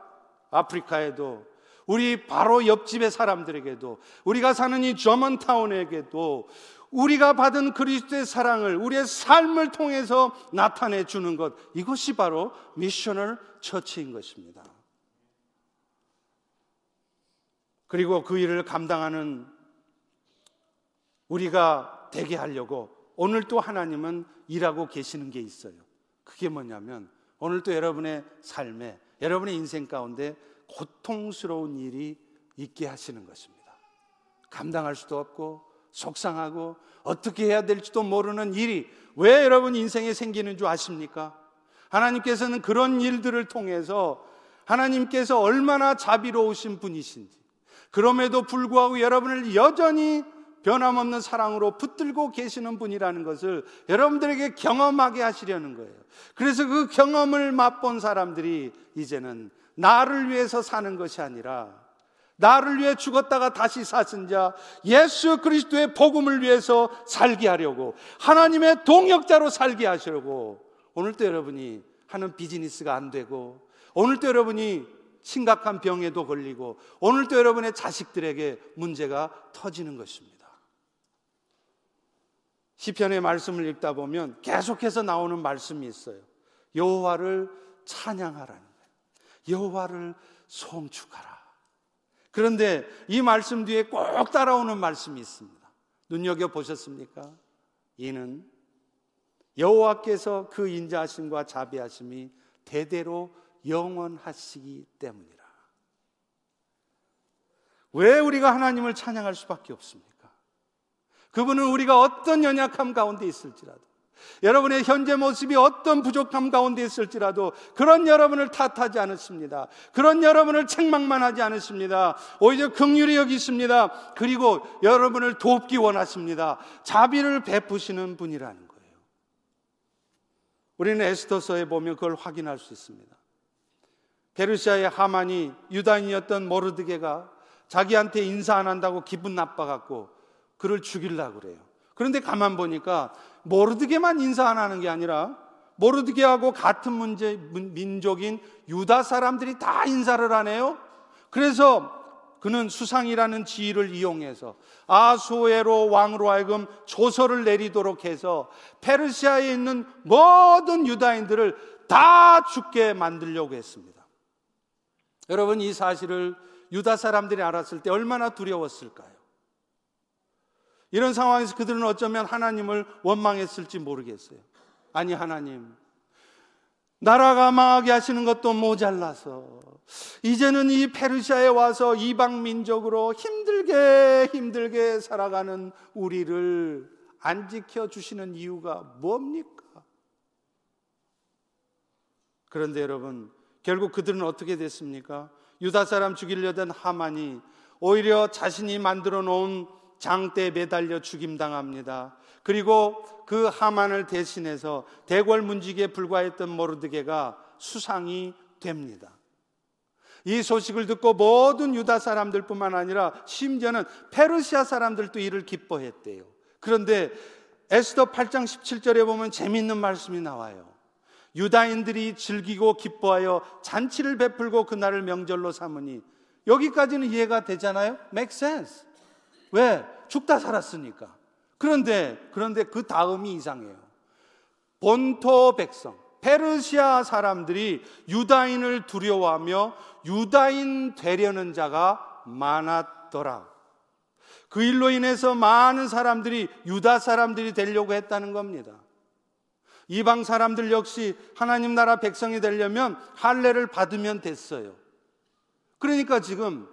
아프리카에도 0.51 1.45
우리 1.85 2.25
바로 2.27 2.65
옆집의 2.65 3.11
사람들에게도 3.11 3.99
우리가 4.23 4.53
사는 4.53 4.83
이 4.83 4.95
Germantown에게도 4.95 6.47
우리가 6.93 7.33
받은 7.33 7.73
그리스도의 7.73 8.25
사랑을 8.25 8.75
우리의 8.75 9.07
삶을 9.07 9.71
통해서 9.71 10.33
나타내 10.53 11.03
주는 11.03 11.35
것 11.35 11.55
이것이 11.73 12.15
바로 12.15 12.53
missional 12.75 13.39
church인 13.61 14.13
것입니다. 14.13 14.63
그리고 17.87 18.23
그 18.23 18.37
일을 18.37 18.63
감당하는 18.63 19.47
우리가 21.27 22.09
되게 22.11 22.35
하려고 22.35 22.95
오늘 23.15 23.43
또 23.43 23.59
하나님은 23.59 24.25
일하고 24.47 24.87
계시는 24.87 25.31
게 25.31 25.39
있어요. 25.39 25.73
그게 26.23 26.47
뭐냐면 26.49 27.09
오늘 27.39 27.63
또 27.63 27.73
여러분의 27.73 28.23
삶에 28.41 28.99
여러분의 29.21 29.55
인생 29.55 29.87
가운데 29.87 30.35
고통스러운 30.67 31.79
일이 31.79 32.19
있게 32.55 32.87
하시는 32.87 33.25
것입니다. 33.25 33.73
감당할 34.51 34.95
수도 34.95 35.17
없고 35.17 35.72
속상하고 35.93 36.75
어떻게 37.03 37.45
해야 37.45 37.61
될지도 37.61 38.03
모르는 38.03 38.53
일이 38.53 38.89
왜 39.15 39.43
여러분 39.43 39.75
인생에 39.75 40.13
생기는 40.13 40.57
줄 40.57 40.67
아십니까? 40.67 41.37
하나님께서는 41.89 42.61
그런 42.61 42.99
일들을 42.99 43.45
통해서 43.45 44.25
하나님께서 44.65 45.39
얼마나 45.39 45.95
자비로우신 45.95 46.79
분이신지 46.79 47.37
그럼에도 47.91 48.41
불구하고 48.41 48.99
여러분을 48.99 49.55
여전히 49.55 50.23
변함없는 50.63 51.21
사랑으로 51.21 51.77
붙들고 51.77 52.31
계시는 52.31 52.79
분이라는 52.79 53.23
것을 53.23 53.65
여러분들에게 53.89 54.55
경험하게 54.55 55.21
하시려는 55.21 55.75
거예요. 55.75 55.93
그래서 56.35 56.65
그 56.65 56.87
경험을 56.87 57.51
맛본 57.51 57.99
사람들이 57.99 58.71
이제는 58.95 59.51
나를 59.75 60.29
위해서 60.29 60.61
사는 60.61 60.95
것이 60.95 61.21
아니라 61.21 61.82
나를 62.43 62.79
위해 62.79 62.93
죽었다가 62.95 63.53
다시 63.53 63.85
사신 63.85 64.27
자 64.27 64.53
예수 64.83 65.37
그리스도의 65.37 65.93
복음을 65.93 66.41
위해서 66.41 66.89
살게 67.07 67.47
하려고 67.47 67.95
하나님의 68.19 68.83
동역자로 68.83 69.49
살게 69.49 69.87
하시려고 69.87 70.61
오늘도 70.93 71.23
여러분이 71.23 71.81
하는 72.07 72.35
비즈니스가 72.35 72.93
안 72.93 73.11
되고 73.11 73.65
오늘도 73.93 74.27
여러분이 74.27 74.85
심각한 75.21 75.79
병에도 75.79 76.27
걸리고 76.27 76.77
오늘도 76.99 77.37
여러분의 77.37 77.73
자식들에게 77.73 78.59
문제가 78.75 79.31
터지는 79.53 79.95
것입니다. 79.97 80.33
시편의 82.75 83.21
말씀을 83.21 83.65
읽다 83.67 83.93
보면 83.93 84.41
계속해서 84.41 85.01
나오는 85.01 85.39
말씀이 85.39 85.87
있어요. 85.87 86.19
여호와를 86.75 87.49
찬양하라는 87.85 88.61
거예요. 88.61 89.61
여호와를 89.61 90.13
송축하라. 90.47 91.32
그런데 92.33 92.83
이 93.07 93.21
말씀 93.21 93.63
뒤에 93.63 93.83
꼭 93.83 94.31
따라오는 94.31 94.79
말씀이 94.79 95.19
있습니다. 95.21 95.71
눈여겨 96.09 96.47
보셨습니까? 96.47 97.31
이는 97.97 98.43
여호와께서 99.55 100.49
그 100.49 100.67
인자하심과 100.67 101.45
자비하심이 101.45 102.31
대대로 102.65 103.35
영원하시기 103.67 104.87
때문이라. 104.97 105.43
왜 107.93 108.17
우리가 108.17 108.51
하나님을 108.51 108.95
찬양할 108.95 109.35
수밖에 109.35 109.71
없습니까? 109.71 110.31
그분은 111.29 111.67
우리가 111.67 111.99
어떤 111.99 112.43
연약함 112.43 112.93
가운데 112.93 113.27
있을지라도 113.27 113.92
여러분의 114.43 114.83
현재 114.83 115.15
모습이 115.15 115.55
어떤 115.55 116.01
부족함 116.01 116.51
가운데 116.51 116.83
있을지라도 116.83 117.53
그런 117.75 118.07
여러분을 118.07 118.49
탓하지 118.49 118.99
않으십니다. 118.99 119.67
그런 119.93 120.23
여러분을 120.23 120.67
책망만 120.67 121.23
하지 121.23 121.41
않으십니다. 121.41 122.17
오히려 122.39 122.69
긍휼히 122.69 123.15
여기십니다. 123.15 123.91
그리고 124.15 124.65
여러분을 124.83 125.37
돕기 125.37 125.77
원하십니다. 125.77 126.57
자비를 126.83 127.43
베푸시는 127.43 128.17
분이라는 128.17 128.67
거예요. 128.67 128.93
우리는 130.77 131.05
에스더서에 131.05 131.65
보면 131.65 131.95
그걸 131.95 132.15
확인할 132.15 132.59
수 132.59 132.73
있습니다. 132.73 133.15
페르시아의 134.33 134.89
하만이 134.89 135.53
유다인이었던 135.71 136.47
모르드게가 136.47 137.29
자기한테 137.67 138.21
인사 138.21 138.55
안 138.55 138.67
한다고 138.67 139.03
기분 139.03 139.35
나빠 139.35 139.65
갖고 139.65 140.09
그를 140.57 140.81
죽이려고 140.81 141.39
그래요. 141.39 141.57
그런데 141.95 142.19
가만 142.19 142.57
보니까 142.57 143.13
모르드게만 143.43 144.19
인사 144.19 144.47
안 144.47 144.57
하는 144.57 144.79
게 144.79 144.89
아니라 144.89 145.37
모르드게하고 145.75 146.51
같은 146.51 146.93
문제 146.93 147.37
민족인 147.51 148.39
유다 148.67 149.03
사람들이 149.03 149.59
다 149.59 149.85
인사를 149.85 150.31
하네요. 150.31 150.77
그래서 151.29 152.03
그는 152.39 152.67
수상이라는 152.67 153.45
지위를 153.45 153.95
이용해서 153.95 154.55
아소에로 154.87 155.89
왕으로 155.89 156.29
하여금 156.29 156.67
조서를 156.85 157.45
내리도록 157.45 158.03
해서 158.03 158.49
페르시아에 158.81 159.51
있는 159.53 159.85
모든 160.03 160.85
유다인들을 160.85 161.85
다 161.87 162.43
죽게 162.43 162.93
만들려고 162.93 163.55
했습니다. 163.55 164.05
여러분 165.29 165.61
이 165.61 165.71
사실을 165.71 166.35
유다 166.71 166.97
사람들이 166.97 167.41
알았을 167.41 167.81
때 167.81 167.89
얼마나 167.89 168.29
두려웠을까요? 168.29 169.22
이런 170.93 171.11
상황에서 171.15 171.55
그들은 171.55 171.81
어쩌면 171.83 172.27
하나님을 172.27 172.85
원망했을지 173.01 173.79
모르겠어요. 173.79 174.37
아니, 174.93 175.13
하나님. 175.13 175.75
나라가 176.99 177.51
망하게 177.51 177.91
하시는 177.91 178.23
것도 178.23 178.53
모자라서 178.53 179.59
이제는 180.21 180.69
이 180.69 180.91
페르시아에 180.91 181.47
와서 181.47 181.95
이방 181.95 182.43
민족으로 182.43 183.13
힘들게 183.15 184.29
힘들게 184.31 184.99
살아가는 184.99 185.71
우리를 185.95 186.87
안 187.19 187.49
지켜 187.49 187.89
주시는 187.89 188.35
이유가 188.35 188.83
뭡니까? 188.99 189.83
그런데 192.49 192.83
여러분, 192.83 193.31
결국 193.63 193.91
그들은 193.93 194.21
어떻게 194.21 194.57
됐습니까? 194.57 195.31
유다 195.59 195.85
사람 195.85 196.13
죽이려던 196.13 196.69
하만이 196.69 197.41
오히려 197.79 198.27
자신이 198.27 198.77
만들어 198.77 199.23
놓은 199.23 199.65
장대에 200.03 200.51
매달려 200.51 200.99
죽임당합니다. 200.99 202.17
그리고 202.43 203.05
그 203.25 203.45
하만을 203.45 204.05
대신해서 204.05 204.85
대궐 205.05 205.41
문지기에 205.41 205.87
불과했던 205.87 206.49
모르드게가 206.49 207.37
수상이 207.57 208.33
됩니다. 208.59 209.17
이 210.25 210.43
소식을 210.43 210.87
듣고 210.87 211.13
모든 211.13 211.73
유다 211.73 211.99
사람들뿐만 211.99 212.75
아니라 212.75 213.13
심지어는 213.25 213.85
페르시아 214.11 214.65
사람들도 214.65 215.19
이를 215.19 215.45
기뻐했대요. 215.45 216.25
그런데 216.59 217.09
에스더 217.71 218.11
8장 218.11 218.43
17절에 218.43 219.05
보면 219.05 219.31
재미있는 219.31 219.77
말씀이 219.77 220.19
나와요. 220.19 220.69
유다인들이 221.33 222.15
즐기고 222.15 222.75
기뻐하여 222.75 223.41
잔치를 223.63 224.17
베풀고 224.17 224.65
그날을 224.65 225.01
명절로 225.01 225.53
삼으니 225.53 226.01
여기까지는 226.45 227.09
이해가 227.09 227.45
되잖아요? 227.45 227.97
make 228.13 228.35
sense. 228.35 228.85
왜? 229.53 229.85
죽다 230.13 230.37
살았으니까. 230.37 231.07
그런데 231.57 232.29
그런데 232.31 232.63
그 232.63 232.83
다음이 232.83 233.33
이상해요. 233.33 233.75
본토 234.79 235.55
백성 235.55 235.97
페르시아 236.21 237.03
사람들이 237.03 237.83
유다인을 238.07 238.85
두려워하며 238.85 239.75
유다인 240.05 240.93
되려는 240.93 241.53
자가 241.53 242.21
많았더라. 242.27 243.47
그 244.49 244.61
일로 244.61 244.91
인해서 244.91 245.33
많은 245.33 245.87
사람들이 245.87 246.47
유다 246.67 246.99
사람들이 246.99 247.53
되려고 247.53 247.93
했다는 247.93 248.33
겁니다. 248.33 248.71
이방 249.87 250.23
사람들 250.23 250.71
역시 250.71 251.17
하나님 251.35 251.73
나라 251.73 251.95
백성이 251.95 252.39
되려면 252.39 252.97
할례를 253.15 253.65
받으면 253.65 254.21
됐어요. 254.21 254.75
그러니까 255.79 256.19
지금 256.19 256.69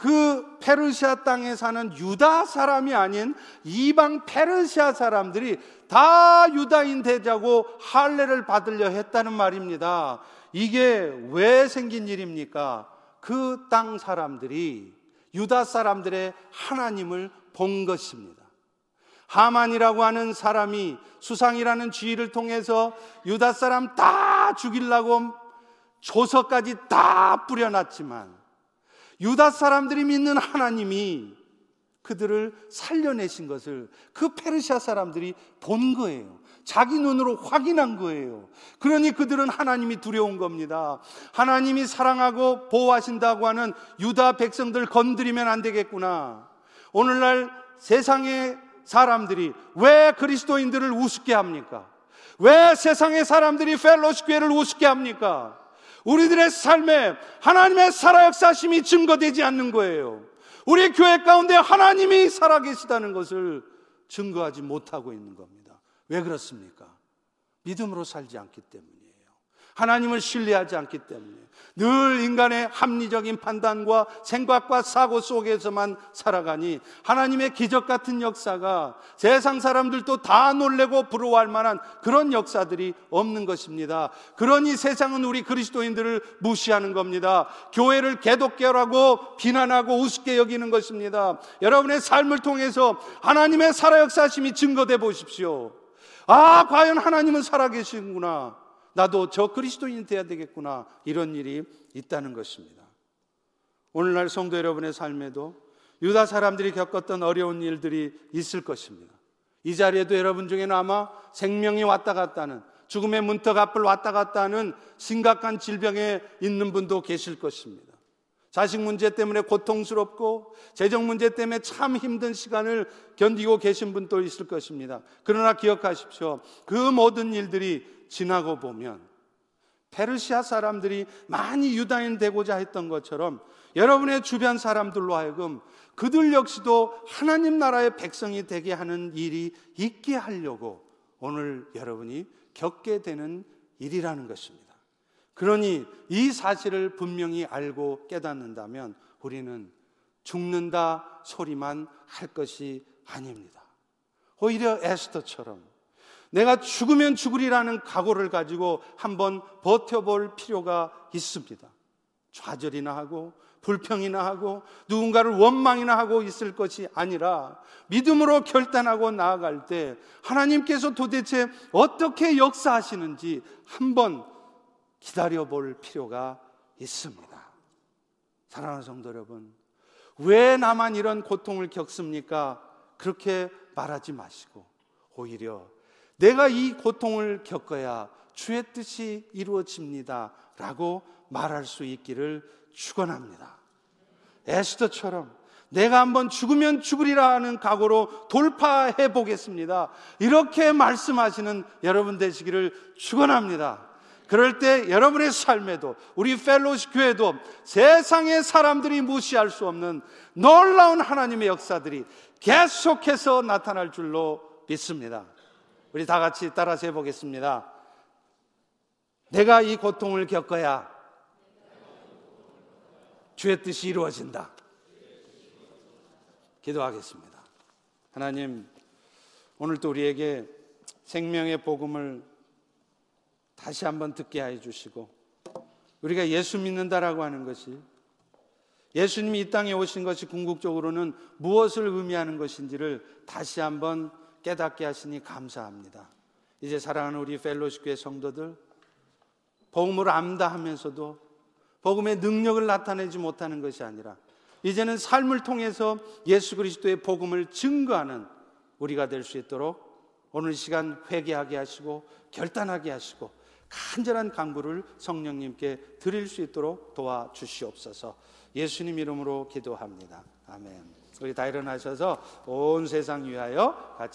그 0.00 0.56
페르시아 0.60 1.16
땅에 1.24 1.54
사는 1.54 1.94
유다 1.94 2.46
사람이 2.46 2.94
아닌 2.94 3.34
이방 3.64 4.24
페르시아 4.24 4.94
사람들이 4.94 5.58
다 5.88 6.46
유다인 6.54 7.02
되자고 7.02 7.66
할례를 7.78 8.46
받으려 8.46 8.88
했다는 8.88 9.30
말입니다. 9.34 10.20
이게 10.52 11.14
왜 11.30 11.68
생긴 11.68 12.08
일입니까? 12.08 12.88
그 13.20 13.68
땅 13.68 13.98
사람들이 13.98 14.94
유다 15.34 15.64
사람들의 15.64 16.32
하나님을 16.50 17.30
본 17.52 17.84
것입니다. 17.84 18.42
하만이라고 19.26 20.02
하는 20.02 20.32
사람이 20.32 20.96
수상이라는 21.20 21.90
쥐를 21.90 22.32
통해서 22.32 22.96
유다 23.26 23.52
사람 23.52 23.94
다 23.94 24.54
죽이려고 24.54 25.34
조서까지 26.00 26.76
다 26.88 27.44
뿌려놨지만 27.46 28.39
유다 29.20 29.50
사람들이 29.50 30.04
믿는 30.04 30.36
하나님이 30.38 31.34
그들을 32.02 32.52
살려내신 32.70 33.46
것을 33.46 33.88
그 34.12 34.34
페르시아 34.34 34.78
사람들이 34.78 35.34
본 35.60 35.94
거예요. 35.94 36.40
자기 36.64 36.98
눈으로 36.98 37.36
확인한 37.36 37.96
거예요. 37.96 38.48
그러니 38.78 39.12
그들은 39.12 39.48
하나님이 39.48 39.96
두려운 39.96 40.36
겁니다. 40.36 40.98
하나님이 41.32 41.86
사랑하고 41.86 42.68
보호하신다고 42.68 43.46
하는 43.46 43.72
유다 43.98 44.36
백성들 44.38 44.86
건드리면 44.86 45.46
안 45.48 45.62
되겠구나. 45.62 46.48
오늘날 46.92 47.50
세상의 47.78 48.58
사람들이 48.84 49.52
왜 49.74 50.12
그리스도인들을 50.16 50.90
우습게 50.92 51.34
합니까? 51.34 51.88
왜 52.38 52.74
세상의 52.74 53.24
사람들이 53.24 53.76
펠로시 53.76 54.24
교회를 54.24 54.50
우습게 54.50 54.86
합니까? 54.86 55.59
우리들의 56.04 56.50
삶에 56.50 57.16
하나님의 57.40 57.92
살아 57.92 58.26
역사심이 58.26 58.82
증거되지 58.82 59.42
않는 59.42 59.70
거예요. 59.70 60.24
우리 60.66 60.92
교회 60.92 61.18
가운데 61.18 61.54
하나님이 61.54 62.28
살아계시다는 62.28 63.12
것을 63.12 63.62
증거하지 64.08 64.62
못하고 64.62 65.12
있는 65.12 65.34
겁니다. 65.34 65.80
왜 66.08 66.22
그렇습니까? 66.22 66.96
믿음으로 67.62 68.04
살지 68.04 68.38
않기 68.38 68.60
때문이에요. 68.62 69.00
하나님을 69.74 70.20
신뢰하지 70.20 70.76
않기 70.76 70.98
때문에 71.06 71.38
늘 71.76 72.20
인간의 72.20 72.68
합리적인 72.72 73.38
판단과 73.38 74.06
생각과 74.24 74.82
사고 74.82 75.20
속에서만 75.20 75.96
살아가니 76.12 76.80
하나님의 77.02 77.54
기적 77.54 77.86
같은 77.86 78.22
역사가 78.22 78.96
세상 79.16 79.60
사람들도 79.60 80.18
다 80.18 80.52
놀래고 80.52 81.04
부러워할 81.04 81.48
만한 81.48 81.78
그런 82.02 82.32
역사들이 82.32 82.94
없는 83.10 83.44
것입니다. 83.46 84.10
그러니 84.36 84.76
세상은 84.76 85.24
우리 85.24 85.42
그리스도인들을 85.42 86.22
무시하는 86.40 86.92
겁니다. 86.92 87.48
교회를 87.72 88.20
개독교라고 88.20 89.36
비난하고 89.36 89.98
우습게 90.00 90.36
여기는 90.36 90.70
것입니다. 90.70 91.38
여러분의 91.62 92.00
삶을 92.00 92.40
통해서 92.40 93.00
하나님의 93.22 93.72
살아 93.72 94.00
역사심이 94.00 94.52
증거돼 94.52 94.98
보십시오. 94.98 95.72
아, 96.26 96.66
과연 96.68 96.98
하나님은 96.98 97.42
살아계시구나. 97.42 98.59
나도 98.94 99.30
저 99.30 99.48
그리스도인이 99.48 100.06
돼야 100.06 100.24
되겠구나. 100.24 100.86
이런 101.04 101.34
일이 101.34 101.62
있다는 101.94 102.32
것입니다. 102.32 102.82
오늘날 103.92 104.28
성도 104.28 104.56
여러분의 104.56 104.92
삶에도 104.92 105.60
유다 106.02 106.26
사람들이 106.26 106.72
겪었던 106.72 107.22
어려운 107.22 107.62
일들이 107.62 108.12
있을 108.32 108.62
것입니다. 108.62 109.14
이 109.64 109.76
자리에도 109.76 110.16
여러분 110.16 110.48
중에는 110.48 110.74
아마 110.74 111.10
생명이 111.34 111.82
왔다 111.82 112.14
갔다 112.14 112.42
하는 112.42 112.62
죽음의 112.88 113.20
문턱 113.22 113.56
앞을 113.56 113.82
왔다 113.82 114.10
갔다 114.10 114.42
하는 114.42 114.72
심각한 114.96 115.58
질병에 115.58 116.20
있는 116.40 116.72
분도 116.72 117.02
계실 117.02 117.38
것입니다. 117.38 117.90
자식 118.50 118.80
문제 118.80 119.10
때문에 119.10 119.42
고통스럽고 119.42 120.56
재정 120.74 121.06
문제 121.06 121.30
때문에 121.30 121.60
참 121.60 121.96
힘든 121.96 122.32
시간을 122.32 122.90
견디고 123.14 123.58
계신 123.58 123.92
분도 123.92 124.20
있을 124.20 124.48
것입니다. 124.48 125.02
그러나 125.22 125.52
기억하십시오. 125.52 126.40
그 126.64 126.74
모든 126.74 127.32
일들이 127.32 127.86
지나고 128.10 128.58
보면 128.58 129.08
페르시아 129.90 130.42
사람들이 130.42 131.06
많이 131.26 131.76
유다인 131.76 132.18
되고자 132.18 132.56
했던 132.56 132.88
것처럼 132.88 133.40
여러분의 133.76 134.22
주변 134.22 134.58
사람들로 134.58 135.14
하여금 135.14 135.60
그들 135.94 136.32
역시도 136.32 136.94
하나님 137.06 137.58
나라의 137.58 137.96
백성이 137.96 138.46
되게 138.46 138.72
하는 138.72 139.12
일이 139.14 139.54
있게 139.76 140.16
하려고 140.16 140.84
오늘 141.18 141.66
여러분이 141.74 142.26
겪게 142.54 143.02
되는 143.02 143.44
일이라는 143.78 144.26
것입니다. 144.26 144.74
그러니 145.34 145.86
이 146.08 146.32
사실을 146.32 146.96
분명히 146.96 147.44
알고 147.44 148.06
깨닫는다면 148.08 148.94
우리는 149.20 149.72
죽는다 150.24 151.22
소리만 151.24 151.86
할 152.06 152.28
것이 152.28 152.84
아닙니다. 153.06 153.62
오히려 154.38 154.78
에스더처럼 154.82 155.69
내가 156.30 156.60
죽으면 156.60 157.16
죽으리라는 157.16 157.80
각오를 157.80 158.30
가지고 158.30 158.82
한번 158.96 159.42
버텨볼 159.62 160.36
필요가 160.36 160.92
있습니다. 161.12 161.68
좌절이나 162.32 162.96
하고 162.96 163.32
불평이나 163.62 164.24
하고 164.24 164.62
누군가를 164.88 165.32
원망이나 165.32 165.98
하고 165.98 166.22
있을 166.22 166.54
것이 166.54 166.88
아니라 166.94 167.60
믿음으로 167.88 168.44
결단하고 168.44 169.10
나아갈 169.10 169.66
때 169.66 169.96
하나님께서 170.22 170.94
도대체 170.94 171.48
어떻게 171.72 172.38
역사하시는지 172.38 173.42
한번 173.66 174.24
기다려 174.98 175.44
볼 175.44 175.74
필요가 175.80 176.40
있습니다. 176.78 177.28
사랑하는 178.48 178.82
성도 178.82 179.10
여러분, 179.10 179.54
왜 180.18 180.56
나만 180.56 180.96
이런 180.96 181.22
고통을 181.22 181.68
겪습니까? 181.68 182.62
그렇게 182.96 183.50
말하지 183.74 184.12
마시고 184.12 184.66
오히려 185.14 185.66
내가 186.20 186.48
이 186.48 186.74
고통을 186.74 187.40
겪어야 187.44 188.08
주의 188.34 188.62
뜻이 188.72 189.26
이루어집니다. 189.32 190.32
라고 190.58 191.02
말할 191.28 191.64
수 191.64 191.82
있기를 191.84 192.42
축원합니다. 192.72 193.56
에스더처럼 194.46 195.32
내가 195.70 196.00
한번 196.00 196.28
죽으면 196.28 196.82
죽으리라는 196.82 197.58
각오로 197.58 198.28
돌파해 198.28 199.12
보겠습니다. 199.12 199.90
이렇게 200.18 200.72
말씀하시는 200.72 201.64
여러분 201.84 202.18
되시기를 202.18 202.74
축원합니다. 202.98 203.88
그럴 204.26 204.58
때 204.58 204.90
여러분의 204.90 205.32
삶에도 205.32 205.96
우리 206.16 206.36
펠로시 206.36 206.90
교회도 206.90 207.34
세상의 207.64 208.42
사람들이 208.42 209.00
무시할 209.00 209.48
수 209.48 209.66
없는 209.66 210.02
놀라운 210.34 211.00
하나님의 211.00 211.48
역사들이 211.48 212.04
계속해서 212.40 213.42
나타날 213.42 213.90
줄로 213.90 214.42
믿습니다. 214.68 215.24
우리 215.92 216.06
다 216.06 216.20
같이 216.20 216.50
따라서 216.54 216.86
해보겠습니다. 216.86 217.72
내가 219.30 219.60
이 219.62 219.76
고통을 219.76 220.26
겪어야 220.26 220.90
주의 223.34 223.60
뜻이 223.62 223.88
이루어진다. 223.88 224.50
기도하겠습니다. 226.62 227.42
하나님, 228.12 228.68
오늘도 229.58 229.90
우리에게 229.90 230.46
생명의 231.04 231.64
복음을 231.64 232.22
다시 233.54 233.84
한번 233.84 234.14
듣게 234.14 234.42
해 234.42 234.60
주시고, 234.60 235.08
우리가 236.02 236.28
예수 236.28 236.58
믿는다라고 236.58 237.22
하는 237.22 237.44
것이 237.44 237.78
예수님이 238.94 239.40
이 239.40 239.50
땅에 239.50 239.72
오신 239.72 240.04
것이 240.04 240.26
궁극적으로는 240.26 241.14
무엇을 241.38 241.86
의미하는 241.86 242.36
것인지를 242.38 243.24
다시 243.26 243.60
한번 243.60 244.10
깨닫게 244.42 244.84
하시니 244.84 245.22
감사합니다. 245.22 246.08
이제 246.60 246.78
사랑하는 246.78 247.18
우리 247.18 247.38
펠로시 247.38 247.80
교회 247.82 247.96
성도들 247.96 248.56
복음을 249.70 250.08
안다 250.08 250.48
하면서도 250.48 251.18
복음의 251.82 252.16
능력을 252.16 252.64
나타내지 252.66 253.18
못하는 253.18 253.60
것이 253.60 253.82
아니라 253.82 254.16
이제는 254.62 254.98
삶을 254.98 255.42
통해서 255.42 255.98
예수 256.26 256.56
그리스도의 256.56 256.96
복음을 256.96 257.46
증거하는 257.50 258.26
우리가 258.78 259.08
될 259.08 259.22
수 259.24 259.38
있도록 259.38 259.90
오늘 260.32 260.54
시간 260.54 261.02
회개하게 261.10 261.56
하시고 261.56 262.08
결단하게 262.30 262.90
하시고 262.90 263.30
간절한 263.68 264.32
강구를 264.32 264.82
성령님께 264.98 265.96
드릴 266.00 266.28
수 266.28 266.42
있도록 266.42 266.94
도와주시옵소서. 266.94 268.16
예수님 268.54 268.98
이름으로 268.98 269.48
기도합니다. 269.48 270.24
아멘. 270.48 271.00
우리 271.20 271.34
다 271.34 271.46
일어나셔서 271.46 272.20
온 272.46 272.86
세상 272.86 273.24
위하여 273.24 273.94
같이 273.96 274.08